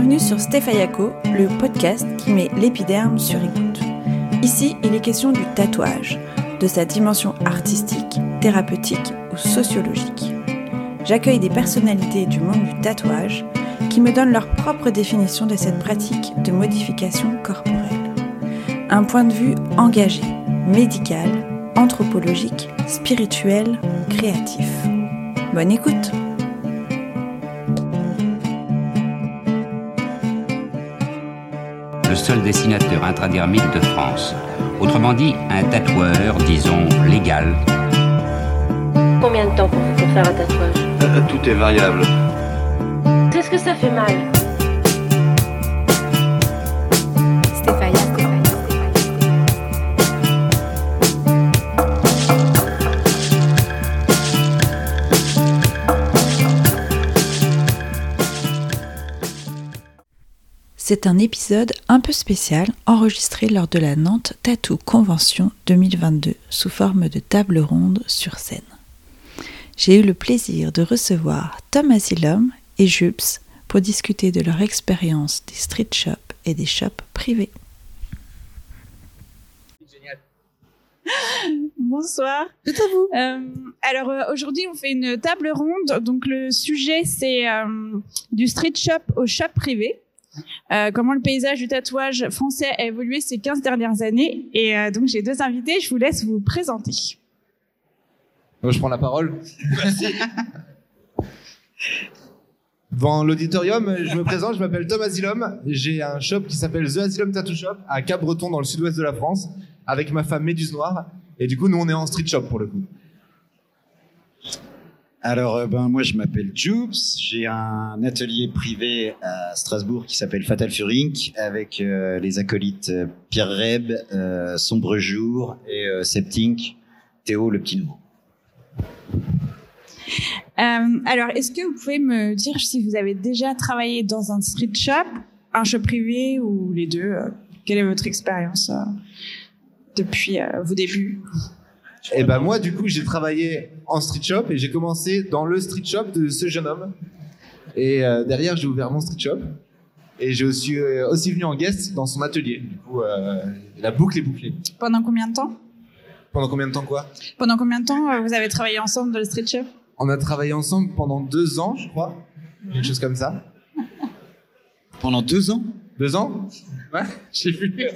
Bienvenue 0.00 0.18
sur 0.18 0.40
Stéphayako, 0.40 1.12
le 1.26 1.46
podcast 1.58 2.06
qui 2.16 2.32
met 2.32 2.48
l'épiderme 2.56 3.18
sur 3.18 3.36
écoute. 3.36 3.80
Ici, 4.40 4.74
il 4.82 4.94
est 4.94 5.00
question 5.02 5.30
du 5.30 5.42
tatouage, 5.54 6.18
de 6.58 6.66
sa 6.66 6.86
dimension 6.86 7.34
artistique, 7.44 8.18
thérapeutique 8.40 9.12
ou 9.30 9.36
sociologique. 9.36 10.32
J'accueille 11.04 11.38
des 11.38 11.50
personnalités 11.50 12.24
du 12.24 12.40
monde 12.40 12.64
du 12.64 12.80
tatouage 12.80 13.44
qui 13.90 14.00
me 14.00 14.10
donnent 14.10 14.32
leur 14.32 14.48
propre 14.52 14.88
définition 14.88 15.44
de 15.44 15.56
cette 15.56 15.78
pratique 15.78 16.32
de 16.42 16.50
modification 16.50 17.36
corporelle. 17.42 18.14
Un 18.88 19.04
point 19.04 19.24
de 19.24 19.34
vue 19.34 19.54
engagé, 19.76 20.22
médical, 20.66 21.28
anthropologique, 21.76 22.70
spirituel, 22.88 23.78
créatif. 24.08 24.66
Bonne 25.52 25.72
écoute 25.72 26.10
seul 32.30 32.42
dessinateur 32.42 33.02
intradermique 33.02 33.68
de 33.74 33.80
France. 33.80 34.36
Autrement 34.78 35.12
dit, 35.12 35.34
un 35.50 35.64
tatoueur, 35.64 36.36
disons, 36.46 36.86
légal. 37.08 37.56
Combien 39.20 39.46
de 39.46 39.56
temps 39.56 39.68
pour, 39.68 39.80
pour 39.96 40.08
faire 40.10 40.28
un 40.28 40.34
tatouage? 40.34 40.80
Euh, 41.02 41.20
Tout 41.28 41.48
est 41.48 41.54
variable. 41.54 42.02
Est-ce 43.36 43.50
que 43.50 43.58
ça 43.58 43.74
fait 43.74 43.90
mal? 43.90 44.29
C'est 60.90 61.06
un 61.06 61.18
épisode 61.18 61.72
un 61.86 62.00
peu 62.00 62.10
spécial 62.10 62.66
enregistré 62.84 63.46
lors 63.46 63.68
de 63.68 63.78
la 63.78 63.94
Nantes 63.94 64.32
Tattoo 64.42 64.76
Convention 64.76 65.52
2022 65.66 66.34
sous 66.48 66.68
forme 66.68 67.08
de 67.08 67.20
table 67.20 67.60
ronde 67.60 68.02
sur 68.08 68.40
scène. 68.40 68.58
J'ai 69.76 70.00
eu 70.00 70.02
le 70.02 70.14
plaisir 70.14 70.72
de 70.72 70.82
recevoir 70.82 71.60
Tom 71.70 71.92
Asylum 71.92 72.50
et 72.78 72.88
Jups 72.88 73.40
pour 73.68 73.80
discuter 73.80 74.32
de 74.32 74.40
leur 74.40 74.60
expérience 74.62 75.44
des 75.46 75.54
street 75.54 75.90
shops 75.94 76.34
et 76.44 76.54
des 76.54 76.66
shops 76.66 77.04
privés. 77.14 77.52
Bonsoir. 81.78 82.46
Tout 82.66 82.72
à 82.72 82.88
vous. 82.92 83.08
Euh, 83.14 83.48
alors 83.82 84.10
euh, 84.10 84.32
aujourd'hui, 84.32 84.66
on 84.68 84.74
fait 84.74 84.90
une 84.90 85.20
table 85.20 85.52
ronde. 85.54 86.02
Donc 86.02 86.26
le 86.26 86.50
sujet, 86.50 87.04
c'est 87.04 87.48
euh, 87.48 88.00
du 88.32 88.48
street 88.48 88.74
shop 88.74 89.14
au 89.14 89.28
shop 89.28 89.52
privé. 89.54 90.00
Euh, 90.72 90.90
comment 90.92 91.14
le 91.14 91.20
paysage 91.20 91.58
du 91.58 91.68
tatouage 91.68 92.28
français 92.30 92.70
a 92.78 92.84
évolué 92.84 93.20
ces 93.20 93.38
15 93.38 93.60
dernières 93.62 94.02
années. 94.02 94.48
Et 94.52 94.76
euh, 94.76 94.90
donc 94.90 95.06
j'ai 95.06 95.22
deux 95.22 95.42
invités. 95.42 95.80
Je 95.80 95.90
vous 95.90 95.96
laisse 95.96 96.24
vous 96.24 96.40
présenter. 96.40 96.92
Moi, 98.62 98.72
je 98.72 98.78
prends 98.78 98.88
la 98.88 98.98
parole. 98.98 99.40
Devant 102.92 103.24
l'auditorium, 103.24 103.96
je 104.04 104.16
me 104.16 104.24
présente, 104.24 104.54
je 104.54 104.58
m'appelle 104.58 104.86
Tom 104.86 105.00
Asylum. 105.00 105.60
J'ai 105.64 106.02
un 106.02 106.18
shop 106.18 106.42
qui 106.42 106.56
s'appelle 106.56 106.92
The 106.92 106.98
Asylum 106.98 107.32
Tattoo 107.32 107.54
Shop 107.54 107.76
à 107.88 108.02
Cap-Breton 108.02 108.50
dans 108.50 108.58
le 108.58 108.64
sud-ouest 108.64 108.98
de 108.98 109.02
la 109.02 109.12
France 109.12 109.48
avec 109.86 110.12
ma 110.12 110.24
femme 110.24 110.42
Méduse 110.42 110.72
Noire. 110.72 111.06
Et 111.38 111.46
du 111.46 111.56
coup, 111.56 111.68
nous, 111.68 111.78
on 111.78 111.88
est 111.88 111.94
en 111.94 112.06
street 112.06 112.26
shop 112.26 112.42
pour 112.42 112.58
le 112.58 112.66
coup. 112.66 112.82
Alors, 115.22 115.56
euh, 115.56 115.66
ben, 115.66 115.88
moi, 115.88 116.02
je 116.02 116.14
m'appelle 116.14 116.50
Jubes. 116.54 116.94
J'ai 117.18 117.46
un 117.46 118.02
atelier 118.04 118.48
privé 118.48 119.14
à 119.20 119.54
Strasbourg 119.54 120.06
qui 120.06 120.16
s'appelle 120.16 120.44
Fatal 120.44 120.70
Furink 120.70 121.32
avec 121.36 121.80
euh, 121.80 122.18
les 122.18 122.38
acolytes 122.38 122.88
euh, 122.88 123.06
Pierre 123.28 123.50
Reb, 123.50 123.92
Sombre 124.56 124.96
Jour 124.98 125.58
et 125.68 125.86
euh, 125.86 126.02
Septink, 126.04 126.76
Théo 127.24 127.50
le 127.50 127.60
petit 127.60 127.76
nouveau. 127.76 127.98
Alors, 130.56 131.30
est-ce 131.34 131.52
que 131.52 131.66
vous 131.66 131.74
pouvez 131.74 131.98
me 131.98 132.34
dire 132.34 132.58
si 132.60 132.82
vous 132.82 132.94
avez 132.94 133.14
déjà 133.14 133.54
travaillé 133.54 134.02
dans 134.02 134.32
un 134.32 134.40
street 134.42 134.74
shop, 134.74 134.92
un 135.54 135.64
shop 135.64 135.80
privé 135.80 136.38
ou 136.38 136.72
les 136.72 136.86
deux? 136.86 137.14
Quelle 137.64 137.78
est 137.78 137.84
votre 137.84 138.06
expérience 138.06 138.70
depuis 139.96 140.38
vos 140.64 140.74
débuts? 140.74 141.22
Et 142.14 142.24
ben 142.24 142.38
moi, 142.38 142.58
du 142.58 142.74
coup, 142.74 142.88
j'ai 142.88 143.04
travaillé 143.04 143.70
en 143.86 144.00
street 144.00 144.22
shop 144.22 144.44
et 144.50 144.58
j'ai 144.58 144.70
commencé 144.70 145.22
dans 145.22 145.44
le 145.44 145.60
street 145.60 145.84
shop 145.84 146.04
de 146.14 146.28
ce 146.28 146.48
jeune 146.48 146.66
homme. 146.66 146.92
Et 147.76 148.04
euh, 148.04 148.24
derrière, 148.24 148.56
j'ai 148.56 148.66
ouvert 148.66 148.90
mon 148.90 149.00
street 149.00 149.18
shop. 149.18 149.38
Et 150.20 150.34
j'ai 150.34 150.44
aussi, 150.44 150.76
euh, 150.76 151.08
aussi 151.10 151.32
venu 151.32 151.44
en 151.44 151.54
guest 151.54 151.94
dans 151.94 152.04
son 152.04 152.20
atelier. 152.20 152.58
Du 152.58 152.76
coup, 152.76 153.00
euh, 153.00 153.42
la 153.78 153.90
boucle 153.90 154.18
est 154.18 154.22
bouclée. 154.22 154.52
Pendant 154.78 155.02
combien 155.02 155.26
de 155.28 155.32
temps? 155.32 155.58
Pendant 156.32 156.48
combien 156.48 156.68
de 156.68 156.72
temps 156.72 156.84
quoi? 156.84 157.06
Pendant 157.38 157.56
combien 157.56 157.80
de 157.80 157.86
temps 157.86 158.10
euh, 158.10 158.20
vous 158.20 158.34
avez 158.34 158.48
travaillé 158.48 158.78
ensemble 158.78 159.12
dans 159.12 159.18
le 159.18 159.24
street 159.24 159.46
shop? 159.46 159.64
On 159.98 160.08
a 160.10 160.18
travaillé 160.18 160.52
ensemble 160.52 160.94
pendant 160.94 161.20
deux 161.20 161.58
ans, 161.58 161.74
je 161.74 161.88
crois. 161.88 162.14
Quelque 162.72 162.86
chose 162.86 163.00
comme 163.00 163.16
ça. 163.16 163.42
Pendant 165.00 165.22
deux 165.22 165.50
ans? 165.50 165.62
Deux 165.98 166.14
ans? 166.14 166.48
Ouais, 166.92 167.02
j'ai 167.32 167.50
vu. 167.50 167.74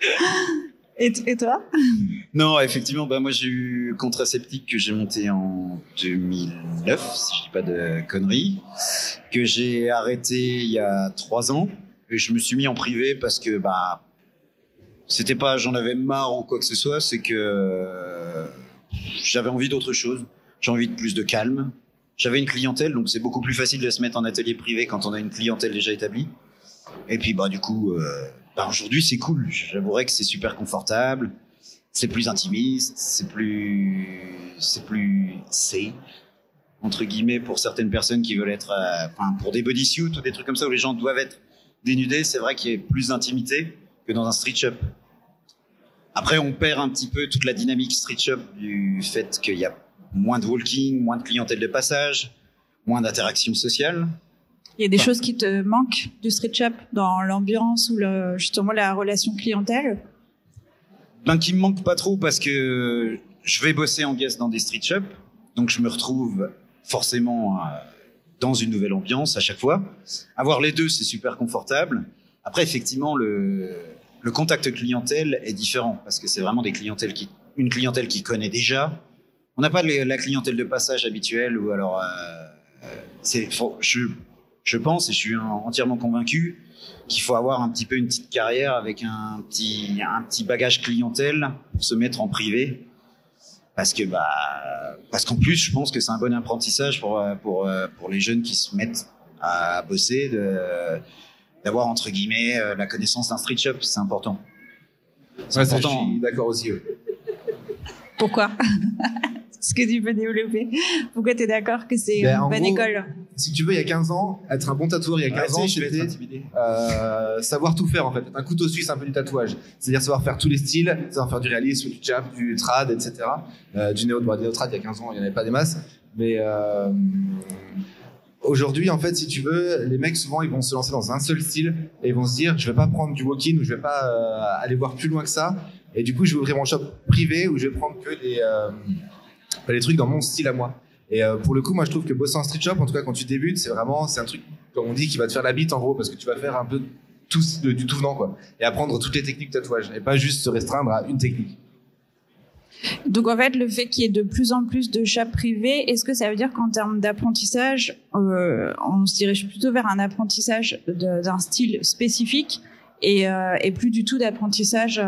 et, 0.98 1.36
toi? 1.36 1.62
Non, 2.34 2.58
effectivement, 2.60 3.06
ben, 3.06 3.20
moi, 3.20 3.30
j'ai 3.30 3.48
eu 3.48 3.94
Contraceptique 3.98 4.66
que 4.66 4.78
j'ai 4.78 4.92
monté 4.92 5.30
en 5.30 5.80
2009, 6.02 7.14
si 7.14 7.36
je 7.36 7.42
dis 7.44 7.50
pas 7.52 7.62
de 7.62 8.02
conneries, 8.08 8.60
que 9.32 9.44
j'ai 9.44 9.90
arrêté 9.90 10.36
il 10.36 10.70
y 10.70 10.78
a 10.78 11.10
trois 11.10 11.52
ans. 11.52 11.68
Et 12.10 12.18
je 12.18 12.32
me 12.32 12.38
suis 12.38 12.56
mis 12.56 12.66
en 12.66 12.74
privé 12.74 13.14
parce 13.14 13.38
que, 13.38 13.58
bah, 13.58 14.06
c'était 15.06 15.34
pas, 15.34 15.56
j'en 15.56 15.74
avais 15.74 15.94
marre 15.94 16.36
ou 16.36 16.42
quoi 16.42 16.58
que 16.58 16.64
ce 16.64 16.74
soit, 16.74 17.00
c'est 17.00 17.20
que 17.20 17.34
euh, 17.34 18.46
j'avais 19.22 19.50
envie 19.50 19.68
d'autre 19.68 19.92
chose. 19.92 20.24
J'ai 20.60 20.70
envie 20.70 20.88
de 20.88 20.94
plus 20.94 21.14
de 21.14 21.22
calme. 21.22 21.72
J'avais 22.16 22.38
une 22.38 22.46
clientèle, 22.46 22.94
donc 22.94 23.08
c'est 23.08 23.20
beaucoup 23.20 23.42
plus 23.42 23.54
facile 23.54 23.80
de 23.80 23.90
se 23.90 24.00
mettre 24.00 24.16
en 24.16 24.24
atelier 24.24 24.54
privé 24.54 24.86
quand 24.86 25.04
on 25.04 25.12
a 25.12 25.20
une 25.20 25.30
clientèle 25.30 25.72
déjà 25.72 25.92
établie. 25.92 26.28
Et 27.08 27.18
puis, 27.18 27.34
bah, 27.34 27.48
du 27.48 27.60
coup, 27.60 27.92
euh, 27.92 28.28
bah, 28.56 28.66
aujourd'hui, 28.68 29.02
c'est 29.02 29.18
cool. 29.18 29.46
J'avouerais 29.50 30.04
que 30.04 30.12
c'est 30.12 30.24
super 30.24 30.56
confortable. 30.56 31.30
C'est 31.92 32.08
plus 32.08 32.28
intimiste, 32.28 32.98
c'est 32.98 33.28
plus, 33.28 34.20
c'est 34.58 34.84
plus 34.84 35.36
safe 35.50 35.94
entre 36.82 37.04
guillemets 37.04 37.40
pour 37.40 37.58
certaines 37.58 37.90
personnes 37.90 38.22
qui 38.22 38.36
veulent 38.36 38.50
être, 38.50 38.70
euh, 38.70 39.08
pour 39.40 39.52
des 39.52 39.62
bodysuits 39.62 40.04
ou 40.04 40.20
des 40.20 40.32
trucs 40.32 40.46
comme 40.46 40.56
ça 40.56 40.66
où 40.66 40.70
les 40.70 40.78
gens 40.78 40.94
doivent 40.94 41.18
être 41.18 41.40
dénudés. 41.84 42.24
C'est 42.24 42.38
vrai 42.38 42.54
qu'il 42.54 42.70
y 42.70 42.74
a 42.74 42.78
plus 42.78 43.08
d'intimité 43.08 43.76
que 44.06 44.12
dans 44.12 44.26
un 44.26 44.32
street 44.32 44.54
shop. 44.54 44.74
Après, 46.14 46.38
on 46.38 46.52
perd 46.52 46.80
un 46.80 46.88
petit 46.88 47.08
peu 47.08 47.28
toute 47.28 47.44
la 47.44 47.52
dynamique 47.52 47.92
street 47.92 48.18
shop 48.18 48.38
du 48.56 49.02
fait 49.02 49.38
qu'il 49.42 49.58
y 49.58 49.66
a 49.66 49.76
moins 50.14 50.38
de 50.38 50.46
walking, 50.46 51.02
moins 51.02 51.18
de 51.18 51.22
clientèle 51.22 51.60
de 51.60 51.66
passage, 51.66 52.32
moins 52.86 53.02
d'interaction 53.02 53.52
sociale. 53.54 54.06
Il 54.78 54.82
y 54.82 54.84
a 54.84 54.88
des 54.88 54.98
choses 54.98 55.20
qui 55.20 55.36
te 55.36 55.62
manquent 55.62 56.10
du 56.22 56.30
street 56.30 56.52
shop 56.52 56.72
dans 56.92 57.22
l'ambiance 57.22 57.88
ou 57.90 57.96
le, 57.96 58.36
justement 58.36 58.72
la 58.72 58.92
relation 58.92 59.34
clientèle? 59.34 59.98
Ben, 61.24 61.38
qui 61.38 61.54
me 61.54 61.58
manque 61.58 61.82
pas 61.82 61.94
trop 61.94 62.16
parce 62.16 62.38
que 62.38 63.18
je 63.42 63.62
vais 63.62 63.72
bosser 63.72 64.04
en 64.04 64.14
guest 64.14 64.38
dans 64.38 64.48
des 64.48 64.58
street 64.58 64.82
shops, 64.82 65.06
donc 65.56 65.70
je 65.70 65.80
me 65.80 65.88
retrouve 65.88 66.50
forcément 66.84 67.56
euh, 67.58 67.60
dans 68.38 68.54
une 68.54 68.70
nouvelle 68.70 68.92
ambiance 68.92 69.36
à 69.36 69.40
chaque 69.40 69.58
fois. 69.58 69.82
Avoir 70.36 70.60
les 70.60 70.72
deux, 70.72 70.88
c'est 70.88 71.04
super 71.04 71.36
confortable. 71.36 72.04
Après, 72.44 72.62
effectivement, 72.62 73.16
le, 73.16 73.70
le 74.20 74.30
contact 74.30 74.70
clientèle 74.72 75.40
est 75.42 75.52
différent 75.54 75.98
parce 76.04 76.20
que 76.20 76.28
c'est 76.28 76.42
vraiment 76.42 76.62
des 76.62 76.72
clientèles 76.72 77.14
qui, 77.14 77.28
une 77.56 77.70
clientèle 77.70 78.08
qui 78.08 78.22
connaît 78.22 78.50
déjà. 78.50 79.02
On 79.56 79.62
n'a 79.62 79.70
pas 79.70 79.82
les- 79.82 80.04
la 80.04 80.18
clientèle 80.18 80.56
de 80.56 80.64
passage 80.64 81.06
habituelle 81.06 81.56
ou 81.58 81.70
alors, 81.70 81.98
euh, 81.98 82.04
euh, 82.84 82.86
c'est, 83.22 83.48
je, 83.80 84.00
je 84.66 84.76
pense 84.76 85.08
et 85.08 85.12
je 85.12 85.16
suis 85.18 85.36
en- 85.36 85.64
entièrement 85.66 85.96
convaincu 85.96 86.62
qu'il 87.08 87.22
faut 87.22 87.34
avoir 87.36 87.62
un 87.62 87.68
petit 87.70 87.86
peu 87.86 87.96
une 87.96 88.06
petite 88.06 88.28
carrière 88.30 88.74
avec 88.74 89.02
un 89.02 89.42
petit, 89.48 90.00
un 90.06 90.22
petit 90.22 90.44
bagage 90.44 90.82
clientèle 90.82 91.48
pour 91.72 91.82
se 91.82 91.94
mettre 91.94 92.20
en 92.20 92.28
privé. 92.28 92.86
Parce 93.76 93.92
que, 93.94 94.02
bah, 94.04 94.26
parce 95.10 95.24
qu'en 95.24 95.36
plus, 95.36 95.54
je 95.56 95.70
pense 95.72 95.90
que 95.92 96.00
c'est 96.00 96.10
un 96.10 96.18
bon 96.18 96.34
apprentissage 96.34 97.00
pour, 97.00 97.18
euh, 97.20 97.34
pour, 97.36 97.66
euh, 97.66 97.86
pour 97.98 98.08
les 98.10 98.20
jeunes 98.20 98.42
qui 98.42 98.54
se 98.56 98.74
mettent 98.74 99.06
à 99.40 99.82
bosser, 99.82 100.28
de, 100.30 100.58
d'avoir, 101.64 101.86
entre 101.86 102.10
guillemets, 102.10 102.58
euh, 102.58 102.74
la 102.74 102.86
connaissance 102.86 103.28
d'un 103.28 103.36
street 103.36 103.56
shop. 103.58 103.74
C'est 103.82 104.00
important. 104.00 104.40
C'est 105.48 105.60
Ouais, 105.60 105.64
ça, 105.66 105.78
je 105.78 105.86
important. 105.86 106.06
suis 106.10 106.20
d'accord 106.20 106.46
aussi. 106.48 106.72
ouais. 106.72 106.82
Pourquoi? 108.18 108.50
Est-ce 109.60 109.74
que 109.74 109.82
tu 109.82 110.00
peux 110.00 110.14
développer 110.14 110.68
Pourquoi 111.12 111.34
tu 111.34 111.42
es 111.42 111.46
d'accord 111.46 111.86
que 111.86 111.96
c'est 111.96 112.22
Ben, 112.22 112.40
une 112.42 112.48
bonne 112.50 112.62
gros, 112.62 112.72
école? 112.72 113.04
Si 113.36 113.52
tu 113.52 113.64
veux, 113.64 113.72
il 113.72 113.76
y 113.76 113.80
a 113.80 113.84
15 113.84 114.10
ans, 114.10 114.42
être 114.50 114.70
un 114.70 114.74
bon 114.74 114.88
tatoueur 114.88 115.20
il 115.20 115.22
y 115.22 115.26
a 115.26 115.30
15 115.30 115.54
ans, 115.56 115.68
c'était 115.68 116.08
euh, 116.56 117.42
savoir 117.42 117.74
tout 117.74 117.86
faire 117.86 118.06
en 118.06 118.12
fait. 118.12 118.24
Un 118.34 118.42
couteau 118.42 118.66
suisse 118.66 118.88
un 118.88 118.96
peu 118.96 119.04
du 119.04 119.12
tatouage. 119.12 119.56
C'est-à-dire 119.78 120.00
savoir 120.00 120.22
faire 120.22 120.38
tous 120.38 120.48
les 120.48 120.56
styles, 120.56 120.98
savoir 121.10 121.28
faire 121.28 121.40
du 121.40 121.48
réalisme, 121.48 121.90
du 121.90 121.98
jab, 122.00 122.24
du 122.34 122.56
trad, 122.56 122.90
etc. 122.90 123.12
Euh, 123.76 123.92
du 123.92 124.06
néo, 124.06 124.20
bon, 124.20 124.36
du 124.36 124.42
néo 124.42 124.52
trad 124.52 124.70
il 124.72 124.76
y 124.76 124.80
a 124.80 124.82
15 124.82 125.00
ans, 125.02 125.08
il 125.12 125.14
n'y 125.14 125.20
en 125.20 125.22
avait 125.22 125.34
pas 125.34 125.44
des 125.44 125.50
masses. 125.50 125.76
Mais 126.16 126.36
euh, 126.38 126.90
Aujourd'hui, 128.46 128.90
en 128.90 128.98
fait, 128.98 129.16
si 129.16 129.26
tu 129.26 129.40
veux, 129.40 129.84
les 129.86 129.98
mecs 129.98 130.16
souvent 130.16 130.40
ils 130.40 130.50
vont 130.50 130.62
se 130.62 130.72
lancer 130.72 130.92
dans 130.92 131.10
un 131.10 131.18
seul 131.18 131.42
style 131.42 131.74
et 132.02 132.08
ils 132.08 132.14
vont 132.14 132.26
se 132.26 132.36
dire 132.36 132.56
je 132.56 132.70
vais 132.70 132.76
pas 132.76 132.86
prendre 132.86 133.12
du 133.12 133.24
walk-in 133.24 133.56
ou 133.58 133.64
je 133.64 133.74
vais 133.74 133.80
pas 133.80 134.08
euh, 134.08 134.64
aller 134.64 134.76
voir 134.76 134.94
plus 134.94 135.08
loin 135.08 135.22
que 135.24 135.28
ça. 135.28 135.56
Et 135.94 136.04
du 136.04 136.14
coup, 136.14 136.24
je 136.24 136.34
vais 136.34 136.40
ouvrir 136.40 136.56
mon 136.56 136.64
shop 136.64 136.80
privé 137.08 137.48
où 137.48 137.58
je 137.58 137.68
vais 137.68 137.74
prendre 137.74 137.98
que 138.00 138.10
des 138.10 138.38
euh, 138.40 138.70
les 139.68 139.80
trucs 139.80 139.96
dans 139.96 140.06
mon 140.06 140.20
style 140.20 140.46
à 140.46 140.52
moi. 140.52 140.80
Et 141.10 141.22
euh, 141.22 141.36
pour 141.36 141.54
le 141.54 141.62
coup, 141.62 141.72
moi, 141.72 141.84
je 141.84 141.90
trouve 141.90 142.04
que 142.04 142.12
bosser 142.12 142.36
en 142.36 142.42
street 142.42 142.60
shop, 142.60 142.80
en 142.80 142.86
tout 142.86 142.92
cas 142.92 143.02
quand 143.02 143.12
tu 143.12 143.24
débutes, 143.24 143.58
c'est 143.58 143.70
vraiment 143.70 144.06
c'est 144.08 144.20
un 144.20 144.24
truc 144.24 144.42
comme 144.74 144.86
on 144.86 144.92
dit 144.92 145.08
qui 145.08 145.18
va 145.18 145.26
te 145.26 145.32
faire 145.32 145.42
la 145.42 145.52
bite 145.52 145.72
en 145.72 145.78
gros 145.78 145.94
parce 145.94 146.10
que 146.10 146.16
tu 146.16 146.26
vas 146.26 146.36
faire 146.36 146.56
un 146.56 146.64
peu 146.64 146.82
tout 147.28 147.40
du 147.62 147.86
tout 147.86 147.96
venant 147.96 148.14
quoi 148.14 148.36
et 148.60 148.64
apprendre 148.64 148.98
toutes 148.98 149.14
les 149.14 149.22
techniques 149.22 149.50
de 149.52 149.58
tatouage 149.58 149.90
et 149.96 150.00
pas 150.00 150.16
juste 150.16 150.42
se 150.44 150.50
restreindre 150.50 150.90
à 150.90 151.06
une 151.08 151.18
technique. 151.18 151.58
Donc 153.06 153.26
en 153.26 153.36
fait, 153.36 153.56
le 153.56 153.68
fait 153.68 153.86
qu'il 153.86 154.02
y 154.02 154.06
ait 154.06 154.10
de 154.10 154.22
plus 154.22 154.52
en 154.52 154.64
plus 154.64 154.90
de 154.90 155.04
shops 155.04 155.32
privés, 155.32 155.90
est-ce 155.90 156.04
que 156.04 156.12
ça 156.12 156.28
veut 156.28 156.36
dire 156.36 156.52
qu'en 156.52 156.68
termes 156.70 157.00
d'apprentissage, 157.00 157.96
euh, 158.14 158.74
on 158.86 159.06
se 159.06 159.14
dirige 159.14 159.48
plutôt 159.48 159.72
vers 159.72 159.86
un 159.86 159.98
apprentissage 159.98 160.82
d'un 160.86 161.38
style 161.38 161.78
spécifique 161.82 162.60
et, 163.00 163.28
euh, 163.28 163.56
et 163.62 163.70
plus 163.72 163.90
du 163.90 164.04
tout 164.04 164.18
d'apprentissage 164.18 164.98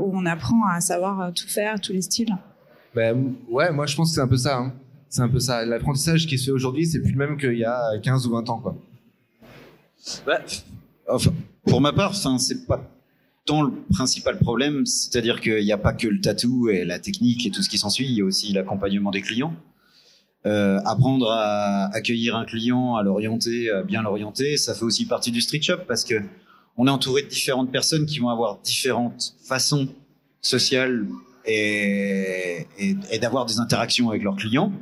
où 0.00 0.10
on 0.16 0.24
apprend 0.24 0.66
à 0.68 0.80
savoir 0.80 1.32
tout 1.34 1.48
faire, 1.48 1.80
tous 1.80 1.92
les 1.92 2.02
styles? 2.02 2.34
Ben, 2.94 3.34
ouais, 3.50 3.70
moi 3.72 3.84
je 3.86 3.94
pense 3.94 4.10
que 4.10 4.14
c'est 4.14 4.20
un 4.22 4.28
peu 4.28 4.38
ça. 4.38 4.56
hein. 4.56 4.72
C'est 5.08 5.22
un 5.22 5.28
peu 5.28 5.40
ça. 5.40 5.64
L'apprentissage 5.64 6.26
qui 6.26 6.38
se 6.38 6.46
fait 6.46 6.50
aujourd'hui, 6.50 6.86
c'est 6.86 7.00
plus 7.00 7.12
le 7.12 7.18
même 7.18 7.38
qu'il 7.38 7.56
y 7.56 7.64
a 7.64 7.98
15 8.02 8.26
ou 8.26 8.32
20 8.32 8.50
ans. 8.50 8.58
Quoi. 8.58 8.76
Bah, 10.26 10.40
pour 11.64 11.80
ma 11.80 11.92
part, 11.92 12.14
c'est 12.14 12.66
pas 12.66 12.82
tant 13.44 13.62
le 13.62 13.72
principal 13.90 14.38
problème, 14.38 14.84
c'est-à-dire 14.84 15.40
qu'il 15.40 15.64
n'y 15.64 15.72
a 15.72 15.78
pas 15.78 15.94
que 15.94 16.06
le 16.06 16.20
tatou 16.20 16.68
et 16.68 16.84
la 16.84 16.98
technique 16.98 17.46
et 17.46 17.50
tout 17.50 17.62
ce 17.62 17.70
qui 17.70 17.78
s'ensuit, 17.78 18.04
il 18.06 18.12
y 18.12 18.20
a 18.20 18.24
aussi 18.24 18.52
l'accompagnement 18.52 19.10
des 19.10 19.22
clients. 19.22 19.54
Euh, 20.44 20.78
apprendre 20.84 21.30
à 21.30 21.86
accueillir 21.94 22.36
un 22.36 22.44
client, 22.44 22.96
à 22.96 23.02
l'orienter, 23.02 23.70
à 23.70 23.82
bien 23.82 24.02
l'orienter, 24.02 24.58
ça 24.58 24.74
fait 24.74 24.84
aussi 24.84 25.06
partie 25.06 25.32
du 25.32 25.40
street 25.40 25.62
shop 25.62 25.78
parce 25.88 26.04
que 26.04 26.16
on 26.76 26.86
est 26.86 26.90
entouré 26.90 27.22
de 27.22 27.28
différentes 27.28 27.72
personnes 27.72 28.04
qui 28.04 28.18
vont 28.18 28.28
avoir 28.28 28.58
différentes 28.58 29.34
façons 29.42 29.88
sociales 30.42 31.06
et 31.46 32.66
d'avoir 33.20 33.46
des 33.46 33.58
interactions 33.58 34.10
avec 34.10 34.22
leurs 34.22 34.36
clients. 34.36 34.72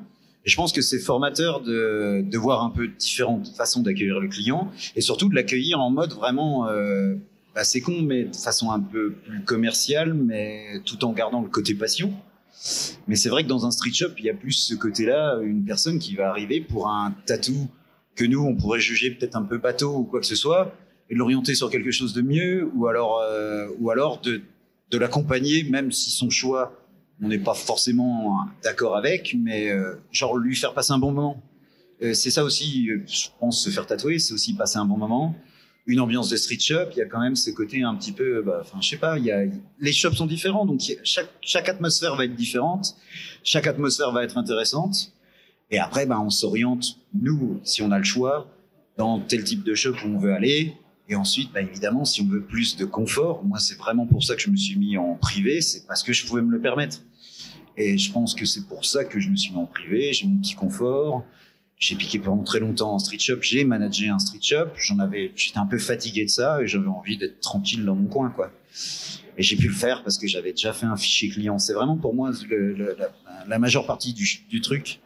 Et 0.47 0.51
je 0.51 0.57
pense 0.57 0.73
que 0.73 0.81
c'est 0.81 1.01
formateur 1.01 1.61
de, 1.61 2.37
voir 2.39 2.63
un 2.63 2.71
peu 2.71 2.87
différentes 2.87 3.49
façons 3.57 3.83
d'accueillir 3.83 4.21
le 4.21 4.29
client 4.29 4.71
et 4.95 5.01
surtout 5.01 5.29
de 5.29 5.35
l'accueillir 5.35 5.81
en 5.81 5.91
mode 5.91 6.13
vraiment, 6.13 6.69
euh, 6.69 7.17
bah, 7.55 7.65
c'est 7.65 7.81
con, 7.81 8.03
mais 8.03 8.27
de 8.27 8.37
façon 8.37 8.71
un 8.71 8.79
peu 8.79 9.13
plus 9.13 9.43
commerciale, 9.43 10.15
mais 10.15 10.81
tout 10.85 11.05
en 11.05 11.13
gardant 11.13 11.43
le 11.43 11.49
côté 11.49 11.75
passion. 11.75 12.15
Mais 13.09 13.17
c'est 13.17 13.29
vrai 13.29 13.43
que 13.43 13.49
dans 13.49 13.67
un 13.67 13.73
street 13.73 13.93
shop, 13.93 14.11
il 14.19 14.25
y 14.25 14.31
a 14.31 14.35
plus 14.35 14.53
ce 14.53 14.75
côté-là, 14.77 15.41
une 15.43 15.65
personne 15.65 15.99
qui 15.99 16.15
va 16.15 16.31
arriver 16.31 16.61
pour 16.61 16.89
un 16.89 17.13
tatou 17.27 17.69
que 18.15 18.25
nous, 18.25 18.41
on 18.41 18.55
pourrait 18.55 18.81
juger 18.81 19.11
peut-être 19.11 19.37
un 19.37 19.43
peu 19.43 19.59
bateau 19.59 19.97
ou 19.97 20.05
quoi 20.05 20.21
que 20.21 20.27
ce 20.27 20.37
soit, 20.37 20.73
et 21.11 21.17
l'orienter 21.17 21.57
sur 21.57 21.71
quelque 21.71 21.91
chose 21.91 22.15
de 22.15 22.23
mieux, 22.23 22.71
ou 22.75 22.87
alors, 22.87 23.19
euh, 23.21 23.67
ou 23.81 23.91
alors 23.91 24.21
de 24.21 24.43
l'accompagner, 24.97 25.65
même 25.65 25.91
si 25.91 26.11
son 26.11 26.31
choix, 26.31 26.86
on 27.23 27.29
n'est 27.29 27.39
pas 27.39 27.55
forcément 27.55 28.47
d'accord 28.63 28.97
avec, 28.97 29.35
mais 29.39 29.71
euh, 29.71 29.95
genre 30.13 30.37
lui 30.37 30.55
faire 30.55 30.75
passer 30.75 30.93
un 30.93 30.99
bon 30.99 31.13
moment. 31.13 31.43
Euh, 32.03 32.13
c'est 32.13 32.31
ça 32.31 32.45
aussi, 32.45 32.91
euh, 32.91 33.03
je 33.07 33.29
pense, 33.41 33.65
se 33.65 33.71
faire 33.71 33.87
tatouer, 33.87 34.19
c'est 34.19 34.35
aussi 34.35 34.55
passer 34.55 34.77
un 34.79 34.85
bon 34.85 34.99
moment. 34.99 35.35
Une 35.87 36.01
ambiance 36.01 36.29
de 36.29 36.37
street 36.37 36.59
shop, 36.61 36.91
il 36.93 36.99
y 36.99 37.03
a 37.03 37.07
quand 37.07 37.21
même 37.21 37.37
ce 37.37 37.51
côté 37.51 37.83
un 37.83 37.95
petit 37.95 38.13
peu, 38.13 38.43
bah, 38.43 38.59
enfin, 38.61 38.79
je 38.81 38.89
sais 38.89 38.97
pas, 38.97 39.19
y 39.19 39.31
a, 39.31 39.45
les 39.81 39.93
shops 39.93 40.17
sont 40.17 40.27
différents, 40.27 40.67
donc 40.67 40.81
chaque, 41.05 41.31
chaque 41.41 41.69
atmosphère 41.69 42.17
va 42.17 42.25
être 42.25 42.35
différente, 42.35 42.97
chaque 43.45 43.67
atmosphère 43.67 44.11
va 44.13 44.25
être 44.25 44.37
intéressante. 44.37 45.13
Et 45.71 45.79
après, 45.79 46.07
bah, 46.07 46.21
on 46.21 46.31
s'oriente, 46.31 46.99
nous, 47.15 47.61
si 47.65 47.83
on 47.83 47.93
a 47.93 47.99
le 47.99 48.05
choix, 48.05 48.49
dans 48.97 49.21
tel 49.21 49.45
type 49.45 49.63
de 49.63 49.75
shop 49.75 49.95
où 50.05 50.09
on 50.09 50.19
veut 50.19 50.33
aller. 50.33 50.75
Et 51.09 51.15
ensuite, 51.15 51.53
bah, 51.53 51.61
évidemment, 51.63 52.05
si 52.05 52.21
on 52.23 52.27
veut 52.27 52.43
plus 52.43 52.77
de 52.77 52.85
confort, 52.85 53.45
moi, 53.45 53.59
c'est 53.59 53.77
vraiment 53.79 54.07
pour 54.07 54.25
ça 54.25 54.35
que 54.35 54.43
je 54.43 54.51
me 54.51 54.57
suis 54.57 54.77
mis 54.77 54.97
en 54.97 55.15
privé, 55.15 55.61
c'est 55.61 55.87
parce 55.87 56.03
que 56.03 56.13
je 56.13 56.27
pouvais 56.27 56.43
me 56.43 56.51
le 56.51 56.61
permettre. 56.61 56.99
Et 57.77 57.97
je 57.99 58.11
pense 58.11 58.35
que 58.35 58.45
c'est 58.47 58.67
pour 58.67 58.85
ça 58.85 59.05
que 59.05 59.21
je 59.21 59.29
me 59.29 59.37
suis 59.37 59.53
mis 59.53 59.59
en 59.59 59.67
privé, 59.67 60.13
j'ai 60.13 60.27
mon 60.27 60.39
petit 60.39 60.55
confort. 60.55 61.25
J'ai 61.79 61.95
piqué 61.95 62.19
pendant 62.19 62.43
très 62.43 62.59
longtemps 62.59 62.95
en 62.95 62.99
street 62.99 63.19
shop, 63.19 63.43
j'ai 63.43 63.65
managé 63.65 64.09
un 64.09 64.19
street 64.19 64.39
shop, 64.41 64.69
j'en 64.79 64.99
avais, 64.99 65.31
j'étais 65.37 65.59
un 65.59 65.67
peu 65.67 65.79
fatigué 65.79 66.25
de 66.25 66.31
ça 66.31 66.63
et 66.63 66.67
j'avais 66.67 66.87
envie 66.87 67.19
d'être 67.19 67.41
tranquille 67.41 67.85
dans 67.85 67.95
mon 67.95 68.07
coin, 68.07 68.31
quoi. 68.31 68.51
Et 69.37 69.43
j'ai 69.43 69.57
pu 69.57 69.69
le 69.69 69.75
faire 69.75 70.03
parce 70.03 70.17
que 70.17 70.27
j'avais 70.27 70.53
déjà 70.53 70.73
fait 70.73 70.87
un 70.87 70.97
fichier 70.97 71.29
client. 71.29 71.59
C'est 71.59 71.75
vraiment 71.75 71.99
pour 71.99 72.15
moi 72.15 72.31
le- 72.49 72.73
le- 72.73 72.97
la, 72.99 73.11
la 73.47 73.59
majeure 73.59 73.87
partie 73.87 74.15
du, 74.15 74.27
du 74.49 74.63
truc. 74.63 75.01